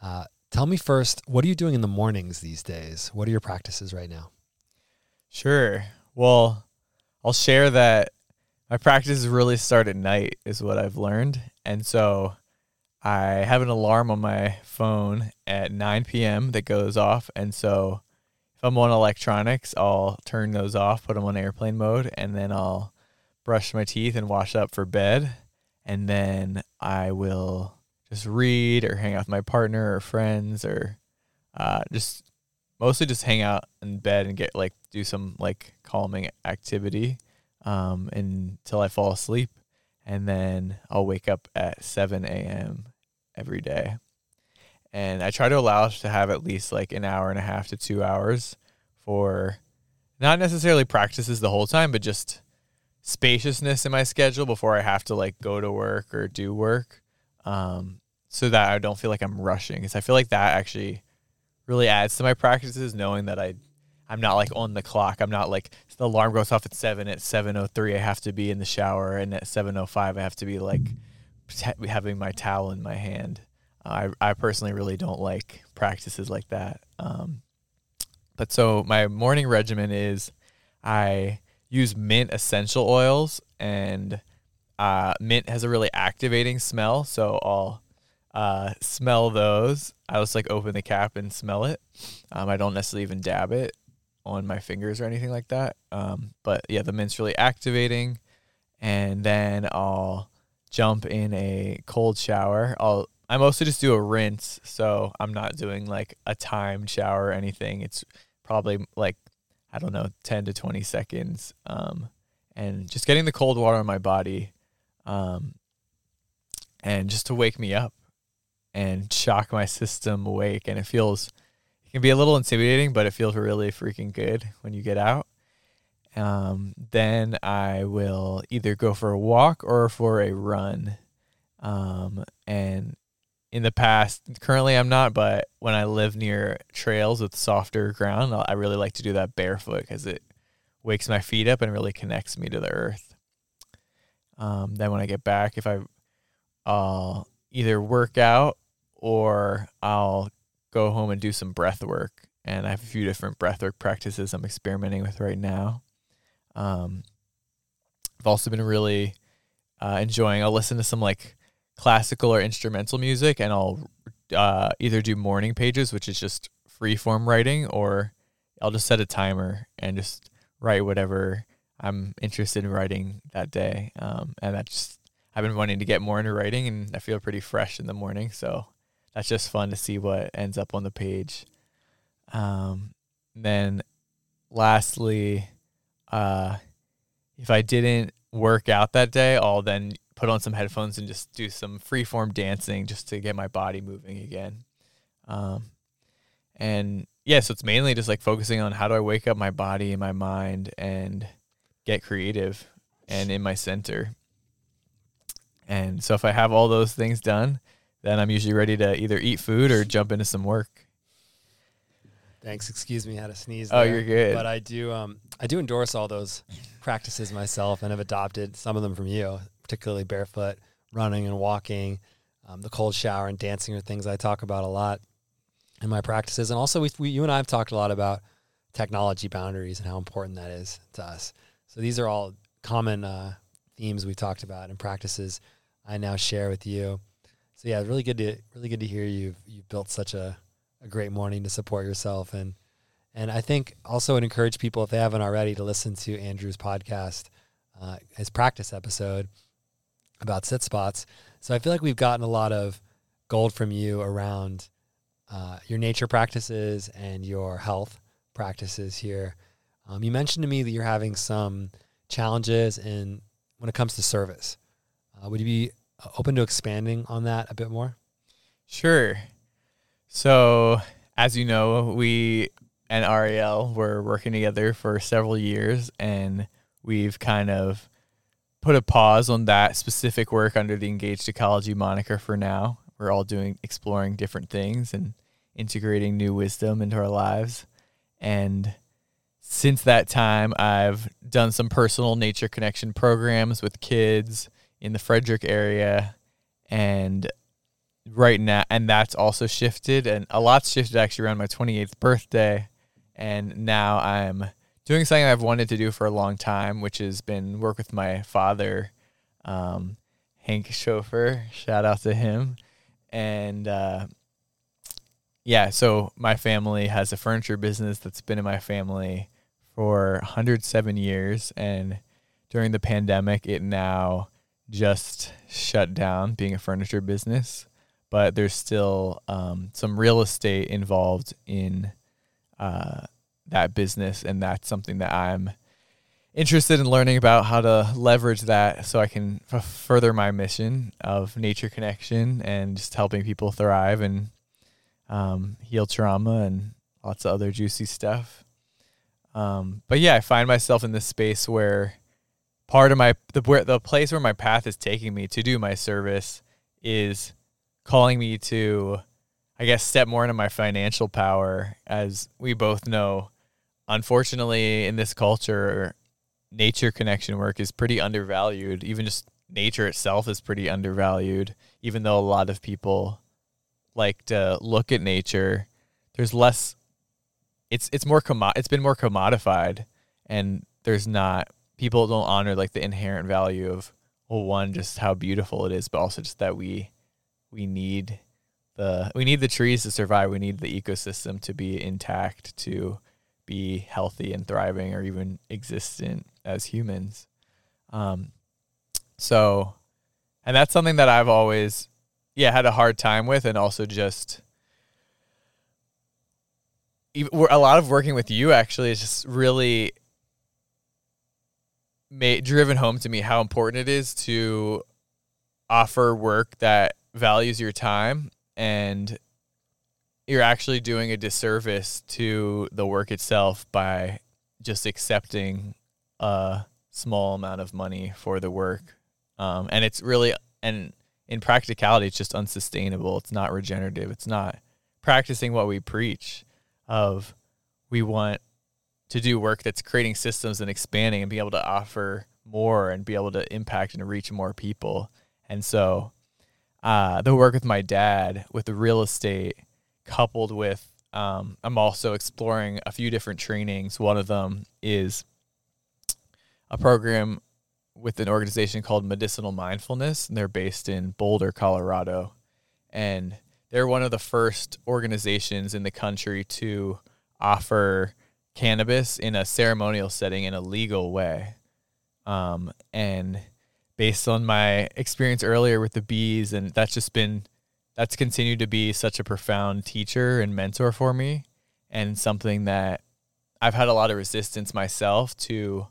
[0.00, 3.10] Uh, tell me first, what are you doing in the mornings these days?
[3.12, 4.30] What are your practices right now?
[5.28, 5.82] Sure.
[6.14, 6.64] Well,
[7.24, 8.10] I'll share that
[8.68, 11.40] my practices really start at night, is what I've learned.
[11.64, 12.36] And so
[13.02, 16.52] I have an alarm on my phone at 9 p.m.
[16.52, 17.30] that goes off.
[17.36, 18.00] And so
[18.56, 22.52] if I'm on electronics, I'll turn those off, put them on airplane mode, and then
[22.52, 22.92] I'll
[23.44, 25.34] brush my teeth and wash up for bed.
[25.84, 27.74] And then I will
[28.08, 30.98] just read or hang out with my partner or friends or
[31.54, 32.31] uh, just
[32.82, 37.16] mostly just hang out in bed and get like do some like calming activity
[37.64, 39.50] um, until I fall asleep.
[40.04, 42.86] And then I'll wake up at 7 a.m.
[43.36, 43.98] every day.
[44.92, 47.68] And I try to allow to have at least like an hour and a half
[47.68, 48.56] to two hours
[49.04, 49.58] for
[50.18, 52.42] not necessarily practices the whole time, but just
[53.00, 57.00] spaciousness in my schedule before I have to like go to work or do work.
[57.44, 59.76] Um, so that I don't feel like I'm rushing.
[59.76, 61.02] Because I feel like that actually
[61.72, 63.54] really adds to my practices, knowing that I
[64.08, 65.22] I'm not like on the clock.
[65.22, 67.08] I'm not like the alarm goes off at seven.
[67.08, 69.86] At seven oh three, I have to be in the shower, and at seven oh
[69.86, 70.82] five, I have to be like
[71.88, 73.40] having my towel in my hand.
[73.84, 76.82] I I personally really don't like practices like that.
[76.98, 77.40] Um,
[78.36, 80.30] but so my morning regimen is
[80.84, 84.20] I use mint essential oils, and
[84.78, 87.04] uh, mint has a really activating smell.
[87.04, 87.81] So I'll
[88.34, 89.94] uh, smell those.
[90.08, 91.80] I just like open the cap and smell it.
[92.30, 93.76] Um, I don't necessarily even dab it
[94.24, 95.76] on my fingers or anything like that.
[95.90, 98.18] Um, but yeah, the mint's really activating.
[98.80, 100.30] And then I'll
[100.70, 102.76] jump in a cold shower.
[102.80, 107.26] I'll I mostly just do a rinse, so I'm not doing like a timed shower
[107.26, 107.80] or anything.
[107.80, 108.04] It's
[108.42, 109.16] probably like
[109.72, 111.54] I don't know, 10 to 20 seconds.
[111.66, 112.10] Um,
[112.54, 114.52] and just getting the cold water on my body,
[115.06, 115.54] um,
[116.82, 117.94] and just to wake me up
[118.74, 120.68] and shock my system awake.
[120.68, 121.28] And it feels,
[121.84, 124.98] it can be a little intimidating, but it feels really freaking good when you get
[124.98, 125.26] out.
[126.14, 130.98] Um, then I will either go for a walk or for a run.
[131.60, 132.96] Um, and
[133.50, 138.34] in the past, currently I'm not, but when I live near trails with softer ground,
[138.34, 140.22] I really like to do that barefoot because it
[140.82, 143.14] wakes my feet up and really connects me to the earth.
[144.38, 145.80] Um, then when I get back, if I,
[146.66, 148.56] I'll either work out
[149.02, 150.30] or I'll
[150.72, 152.28] go home and do some breath work.
[152.44, 155.82] And I have a few different breath work practices I'm experimenting with right now.
[156.54, 157.02] Um,
[158.20, 159.14] I've also been really
[159.80, 160.42] uh, enjoying.
[160.42, 161.36] I'll listen to some like
[161.76, 163.90] classical or instrumental music, and I'll
[164.34, 168.12] uh, either do morning pages, which is just free form writing, or
[168.60, 170.30] I'll just set a timer and just
[170.60, 171.44] write whatever
[171.80, 173.90] I'm interested in writing that day.
[173.98, 175.00] Um, and that just
[175.34, 177.94] I've been wanting to get more into writing, and I feel pretty fresh in the
[177.94, 178.66] morning, so
[179.14, 181.44] that's just fun to see what ends up on the page.
[182.32, 182.94] Um,
[183.34, 183.82] then
[184.50, 185.48] lastly,
[186.10, 186.56] uh,
[187.38, 191.32] if I didn't work out that day, I'll then put on some headphones and just
[191.32, 194.64] do some freeform dancing just to get my body moving again.
[195.26, 195.64] Um,
[196.56, 199.50] and yeah, so it's mainly just like focusing on how do I wake up my
[199.50, 201.26] body and my mind and
[201.84, 202.68] get creative
[203.08, 204.14] and in my center.
[205.68, 207.60] And so if I have all those things done,
[208.02, 210.86] then I'm usually ready to either eat food or jump into some work.
[212.40, 212.68] Thanks.
[212.68, 213.70] Excuse me, I had a sneeze.
[213.72, 214.34] Oh, you're good.
[214.34, 216.42] But I do, um, I do endorse all those
[216.80, 220.58] practices myself, and have adopted some of them from you, particularly barefoot
[220.92, 221.98] running and walking,
[222.48, 225.00] um, the cold shower and dancing are things I talk about a lot
[225.80, 226.50] in my practices.
[226.50, 228.20] And also, we, we, you and I have talked a lot about
[228.72, 231.32] technology boundaries and how important that is to us.
[231.66, 233.34] So these are all common uh,
[233.76, 235.40] themes we've talked about and practices
[235.86, 237.00] I now share with you.
[237.62, 240.36] So yeah, really good to really good to hear you've you've built such a,
[240.82, 242.54] a great morning to support yourself and
[243.14, 246.56] and I think also would encourage people if they haven't already to listen to Andrew's
[246.56, 247.28] podcast,
[247.80, 249.28] uh, his practice episode
[250.20, 251.06] about sit spots.
[251.38, 252.80] So I feel like we've gotten a lot of
[253.28, 254.68] gold from you around
[255.30, 258.00] uh, your nature practices and your health
[258.34, 259.36] practices here.
[259.88, 261.70] Um, you mentioned to me that you're having some
[262.08, 263.22] challenges in
[263.58, 264.58] when it comes to service.
[265.22, 265.70] Uh, would you be
[266.18, 267.96] open to expanding on that a bit more?
[268.66, 269.18] Sure.
[270.08, 270.80] So,
[271.16, 272.50] as you know, we
[272.88, 276.46] and Ariel were working together for several years, and
[276.82, 277.88] we've kind of
[278.60, 282.78] put a pause on that specific work under the Engaged Ecology moniker for now.
[282.98, 285.14] We're all doing exploring different things and
[285.54, 287.66] integrating new wisdom into our lives.
[288.20, 288.74] And
[289.40, 294.48] since that time, I've done some personal nature connection programs with kids
[294.82, 296.16] in the Frederick area.
[296.68, 297.30] And
[298.10, 300.06] right now, and that's also shifted.
[300.06, 302.68] And a lot's shifted actually around my 28th birthday.
[303.14, 304.46] And now I'm
[304.84, 307.92] doing something I've wanted to do for a long time, which has been work with
[307.92, 308.90] my father,
[309.44, 309.96] um,
[310.40, 311.44] Hank Chauffeur.
[311.52, 312.56] Shout out to him.
[313.10, 314.08] And uh,
[315.44, 319.30] yeah, so my family has a furniture business that's been in my family
[319.76, 321.52] for 107 years.
[321.56, 322.00] And
[322.50, 324.28] during the pandemic, it now
[324.72, 327.66] just shut down being a furniture business.
[328.10, 331.92] But there's still um, some real estate involved in
[332.58, 333.02] uh,
[333.48, 335.50] that business, and that's something that I'm
[336.34, 340.92] interested in learning about how to leverage that so I can f- further my mission
[341.00, 344.30] of nature connection and just helping people thrive and
[345.08, 346.72] um, heal trauma and
[347.04, 348.44] lots of other juicy stuff.
[349.34, 351.94] Um, but yeah, I find myself in this space where
[352.72, 355.58] part of my the where the place where my path is taking me to do
[355.58, 356.42] my service
[356.82, 357.34] is
[357.84, 358.96] calling me to
[359.58, 363.28] I guess step more into my financial power as we both know.
[363.88, 365.94] Unfortunately in this culture
[366.50, 368.82] nature connection work is pretty undervalued.
[368.84, 373.20] Even just nature itself is pretty undervalued even though a lot of people
[373.94, 375.66] like to look at nature.
[376.14, 376.74] There's less
[377.68, 379.84] it's it's more commo- it's been more commodified
[380.24, 381.48] and there's not
[381.82, 383.92] people don't honor like the inherent value of
[384.28, 386.90] well one just how beautiful it is but also just that we
[387.50, 388.20] we need
[388.76, 392.98] the we need the trees to survive we need the ecosystem to be intact to
[393.46, 397.26] be healthy and thriving or even existent as humans.
[397.92, 398.32] Um,
[399.18, 399.74] so,
[400.44, 401.88] and that's something that I've always,
[402.34, 404.40] yeah, had a hard time with, and also just
[407.14, 409.92] a lot of working with you actually is just really
[412.12, 414.82] made driven home to me how important it is to
[415.70, 419.18] offer work that values your time and
[420.26, 424.18] you're actually doing a disservice to the work itself by
[424.60, 425.74] just accepting
[426.20, 428.96] a small amount of money for the work.
[429.38, 430.92] Um, and it's really, and
[431.26, 433.18] in practicality, it's just unsustainable.
[433.18, 434.10] It's not regenerative.
[434.10, 434.58] It's not
[435.00, 436.44] practicing what we preach
[436.86, 437.34] of
[437.90, 438.40] we want
[439.12, 443.04] to do work that's creating systems and expanding and be able to offer more and
[443.04, 445.12] be able to impact and reach more people.
[445.50, 446.12] And so,
[446.82, 449.56] uh, the work with my dad with the real estate
[450.06, 454.00] coupled with um, I'm also exploring a few different trainings.
[454.00, 455.26] One of them is
[456.70, 457.42] a program
[457.94, 462.32] with an organization called Medicinal Mindfulness, and they're based in Boulder, Colorado.
[462.88, 463.36] And
[463.68, 467.00] they're one of the first organizations in the country to
[467.38, 468.14] offer
[468.54, 471.54] cannabis in a ceremonial setting in a legal way.
[472.26, 473.40] Um, and
[473.96, 477.44] based on my experience earlier with the bees, and that's just been
[477.96, 481.44] that's continued to be such a profound teacher and mentor for me
[481.90, 483.02] and something that
[483.60, 485.86] I've had a lot of resistance myself to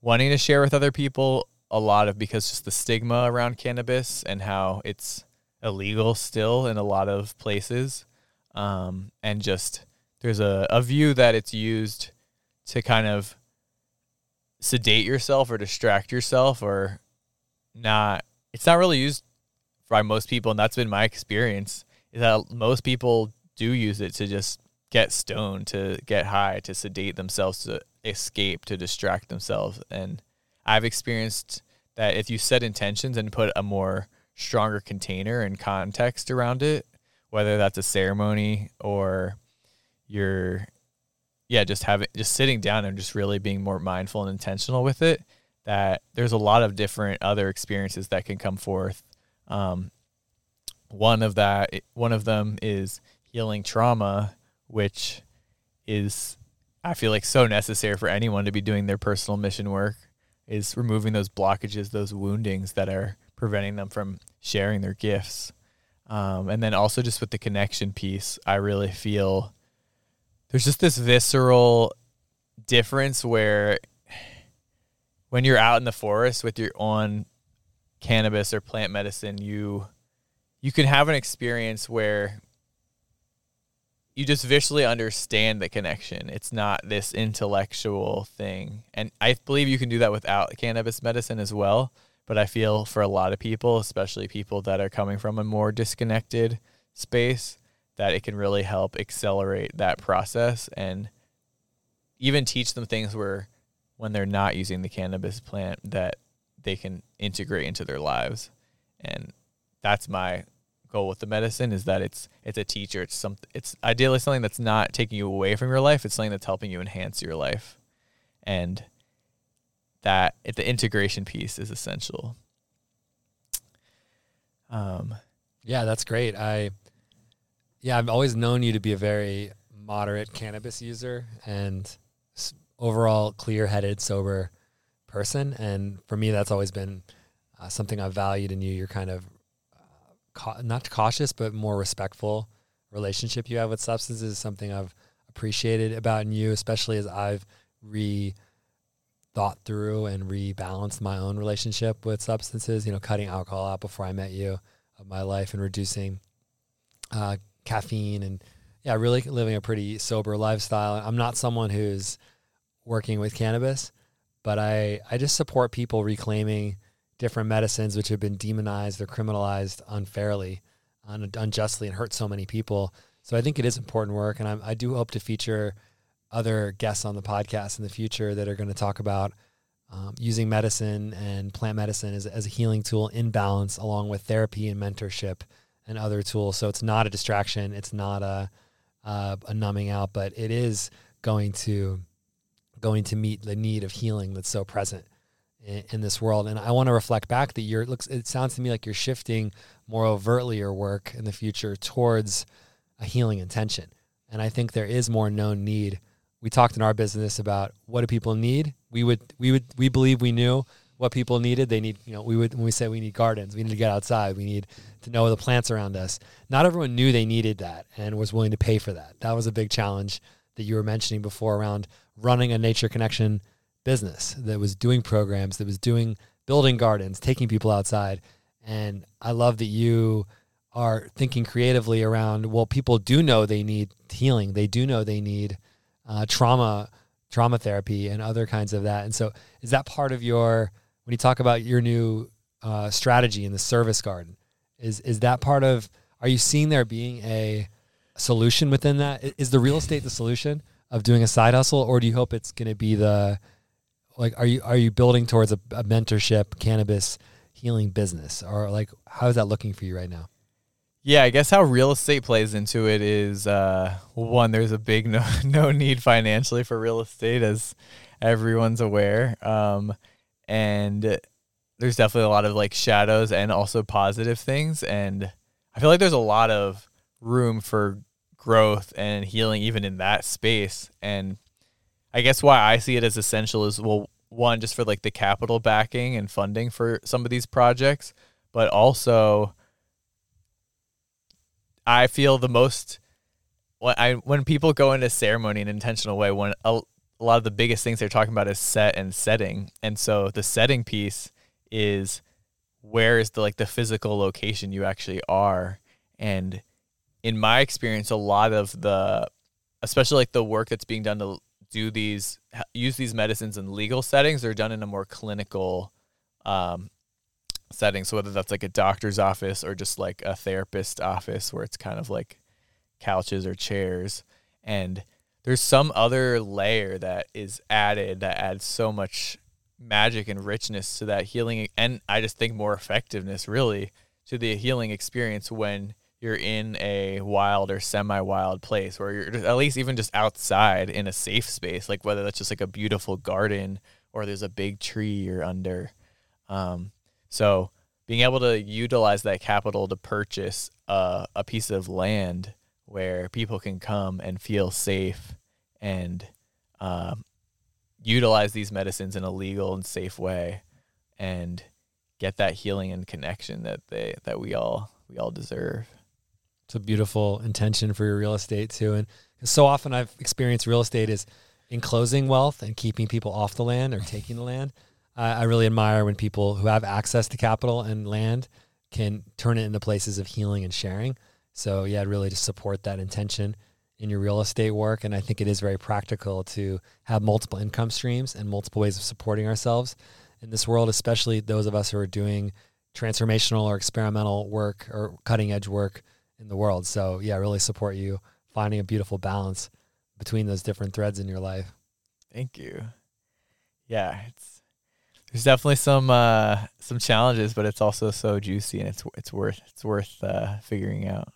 [0.00, 4.22] wanting to share with other people a lot of because just the stigma around cannabis
[4.24, 5.24] and how it's
[5.62, 8.04] illegal still in a lot of places
[8.54, 9.86] um, and just
[10.22, 12.12] there's a, a view that it's used
[12.66, 13.36] to kind of
[14.60, 17.00] sedate yourself or distract yourself or
[17.74, 19.24] not it's not really used
[19.88, 24.14] by most people, and that's been my experience, is that most people do use it
[24.14, 24.60] to just
[24.90, 29.80] get stoned, to get high, to sedate themselves, to escape, to distract themselves.
[29.90, 30.22] And
[30.64, 31.62] I've experienced
[31.96, 36.86] that if you set intentions and put a more stronger container and context around it,
[37.30, 39.36] whether that's a ceremony or
[40.12, 40.66] you're
[41.48, 45.02] yeah, just having just sitting down and just really being more mindful and intentional with
[45.02, 45.22] it,
[45.64, 49.02] that there's a lot of different other experiences that can come forth.
[49.48, 49.90] Um,
[50.88, 54.36] one of that one of them is healing trauma,
[54.66, 55.22] which
[55.86, 56.36] is
[56.84, 59.96] I feel like so necessary for anyone to be doing their personal mission work
[60.48, 65.52] is removing those blockages, those woundings that are preventing them from sharing their gifts.
[66.06, 69.54] Um, and then also just with the connection piece, I really feel
[70.52, 71.94] there's just this visceral
[72.66, 73.78] difference where
[75.30, 77.24] when you're out in the forest with your own
[78.00, 79.86] cannabis or plant medicine, you
[80.60, 82.42] you can have an experience where
[84.14, 86.28] you just visually understand the connection.
[86.28, 88.82] It's not this intellectual thing.
[88.92, 91.92] And I believe you can do that without cannabis medicine as well.
[92.26, 95.44] But I feel for a lot of people, especially people that are coming from a
[95.44, 96.60] more disconnected
[96.92, 97.56] space,
[98.02, 101.08] that it can really help accelerate that process and
[102.18, 103.46] even teach them things where
[103.96, 106.16] when they're not using the cannabis plant that
[106.60, 108.50] they can integrate into their lives.
[109.00, 109.32] And
[109.82, 110.42] that's my
[110.90, 113.02] goal with the medicine is that it's it's a teacher.
[113.02, 116.04] It's something it's ideally something that's not taking you away from your life.
[116.04, 117.78] It's something that's helping you enhance your life,
[118.42, 118.84] and
[120.02, 122.34] that it, the integration piece is essential.
[124.68, 125.14] Um,
[125.62, 126.34] yeah, that's great.
[126.34, 126.70] I
[127.82, 129.50] yeah, I've always known you to be a very
[129.84, 131.98] moderate cannabis user and
[132.78, 134.50] overall clear-headed, sober
[135.08, 137.02] person, and for me, that's always been
[137.60, 138.72] uh, something I've valued in you.
[138.72, 139.28] You're kind of
[140.62, 142.48] not cautious, but more respectful
[142.90, 144.94] relationship you have with substances is something I've
[145.28, 147.44] appreciated about in you, especially as I've
[147.82, 148.34] re
[149.34, 154.04] thought through and rebalanced my own relationship with substances, you know, cutting alcohol out before
[154.04, 154.58] I met you
[154.98, 156.20] of my life and reducing
[157.10, 158.42] uh, caffeine and
[158.82, 160.94] yeah, really living a pretty sober lifestyle.
[160.94, 162.18] I'm not someone who's
[162.84, 163.92] working with cannabis,
[164.42, 166.76] but I, I just support people reclaiming
[167.18, 170.62] different medicines which have been demonized or criminalized unfairly,
[171.06, 172.92] un- unjustly, and hurt so many people.
[173.22, 175.74] So I think it is important work, and I'm, I do hope to feature
[176.32, 179.32] other guests on the podcast in the future that are going to talk about
[179.92, 184.22] um, using medicine and plant medicine as, as a healing tool in balance, along with
[184.22, 185.42] therapy and mentorship
[185.86, 186.56] and other tools.
[186.56, 188.50] So it's not a distraction, it's not a
[189.04, 190.90] uh, a numbing out, but it is
[191.22, 192.00] going to
[192.80, 195.04] going to meet the need of healing that's so present
[195.64, 196.48] in, in this world.
[196.48, 198.84] And I want to reflect back that you're, it looks, it sounds to me like
[198.84, 199.52] you're shifting
[199.86, 202.44] more overtly your work in the future towards
[202.98, 203.92] a healing intention.
[204.28, 206.00] And I think there is more known need.
[206.40, 208.74] We talked in our business about what do people need.
[208.90, 210.64] We would, we would, we believe we knew
[211.02, 211.68] what people needed.
[211.68, 213.76] They need, you know, we would, when we say we need gardens, we need to
[213.76, 214.36] get outside.
[214.36, 214.68] We need
[215.00, 216.20] to know the plants around us.
[216.48, 219.16] Not everyone knew they needed that and was willing to pay for that.
[219.18, 220.22] That was a big challenge
[220.54, 223.40] that you were mentioning before around running a nature connection
[223.82, 228.20] business that was doing programs, that was doing building gardens, taking people outside.
[228.64, 230.26] And I love that you
[230.72, 234.52] are thinking creatively around, well, people do know they need healing.
[234.52, 235.58] They do know they need
[236.06, 236.90] uh, trauma,
[237.28, 239.04] trauma therapy and other kinds of that.
[239.04, 239.32] And so
[239.62, 240.70] is that part of your,
[241.04, 242.30] when you talk about your new
[242.62, 244.36] uh, strategy in the service garden,
[244.78, 245.88] is, is that part of,
[246.20, 247.68] are you seeing there being a
[248.16, 249.22] solution within that?
[249.38, 252.32] Is the real estate the solution of doing a side hustle or do you hope
[252.32, 253.38] it's going to be the,
[254.16, 257.18] like are you are you building towards a, a mentorship cannabis
[257.52, 260.28] healing business or like how is that looking for you right now?
[261.04, 264.52] Yeah, I guess how real estate plays into it is uh, one.
[264.52, 267.74] There's a big no no need financially for real estate, as
[268.20, 269.94] everyone's aware, um,
[270.48, 271.18] and
[271.78, 274.82] there's definitely a lot of like shadows and also positive things.
[274.82, 275.32] And
[275.74, 276.88] I feel like there's a lot of
[277.20, 277.98] room for
[278.36, 280.90] growth and healing even in that space.
[281.00, 281.38] And
[282.14, 285.10] I guess why I see it as essential is well, one just for like the
[285.10, 288.14] capital backing and funding for some of these projects,
[288.52, 289.54] but also
[291.86, 293.00] I feel the most
[293.78, 296.80] when I when people go into ceremony in an intentional way, when a,
[297.22, 300.30] a lot of the biggest things they're talking about is set and setting, and so
[300.30, 301.30] the setting piece
[301.70, 302.20] is
[302.80, 305.78] where is the like the physical location you actually are,
[306.18, 306.62] and
[307.22, 309.26] in my experience, a lot of the
[309.82, 311.38] especially like the work that's being done to
[311.70, 312.38] do these
[312.74, 315.92] use these medicines in legal settings they're done in a more clinical
[316.44, 316.90] um,
[317.72, 318.04] setting.
[318.04, 321.76] So whether that's like a doctor's office or just like a therapist office where it's
[321.76, 322.40] kind of like
[323.00, 324.22] couches or chairs.
[324.62, 325.04] And
[325.44, 329.38] there's some other layer that is added that adds so much
[329.78, 333.90] magic and richness to that healing and I just think more effectiveness really
[334.26, 339.56] to the healing experience when you're in a wild or semi-wild place or you're at
[339.56, 343.16] least even just outside in a safe space like whether that's just like a beautiful
[343.16, 343.80] garden
[344.12, 345.90] or there's a big tree you're under.
[346.48, 346.92] Um,
[347.28, 347.70] so
[348.06, 352.54] being able to utilize that capital to purchase a, a piece of land
[352.92, 355.34] where people can come and feel safe
[355.80, 356.26] and
[356.78, 357.24] um,
[358.02, 360.62] utilize these medicines in a legal and safe way
[361.18, 361.62] and
[362.18, 365.88] get that healing and connection that they that we all we all deserve.
[366.66, 368.94] It's a beautiful intention for your real estate too.
[368.94, 369.06] And
[369.42, 371.26] so often I've experienced real estate is
[371.70, 374.72] enclosing wealth and keeping people off the land or taking the land.
[375.14, 378.48] I really admire when people who have access to capital and land
[378.90, 381.16] can turn it into places of healing and sharing.
[381.52, 383.56] So yeah, really to support that intention
[383.98, 385.04] in your real estate work.
[385.04, 388.96] And I think it is very practical to have multiple income streams and multiple ways
[388.96, 389.94] of supporting ourselves
[390.40, 392.52] in this world, especially those of us who are doing
[392.94, 396.02] transformational or experimental work or cutting edge work
[396.38, 396.86] in the world.
[396.86, 398.18] So yeah, really support you
[398.52, 399.70] finding a beautiful balance
[400.18, 401.72] between those different threads in your life.
[402.32, 402.82] Thank you.
[403.86, 404.62] Yeah, it's
[405.32, 409.60] there's definitely some uh, some challenges, but it's also so juicy and it's it's worth
[409.66, 411.32] it's worth uh, figuring out.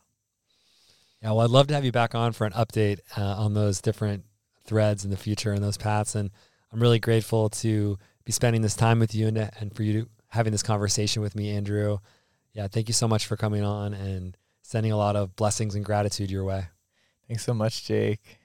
[1.23, 3.81] Yeah, well, I'd love to have you back on for an update uh, on those
[3.81, 4.25] different
[4.65, 6.15] threads in the future and those paths.
[6.15, 6.31] And
[6.73, 10.09] I'm really grateful to be spending this time with you and, and for you to,
[10.29, 11.99] having this conversation with me, Andrew.
[12.53, 15.85] Yeah, thank you so much for coming on and sending a lot of blessings and
[15.85, 16.67] gratitude your way.
[17.29, 18.39] Thanks so much, Jake.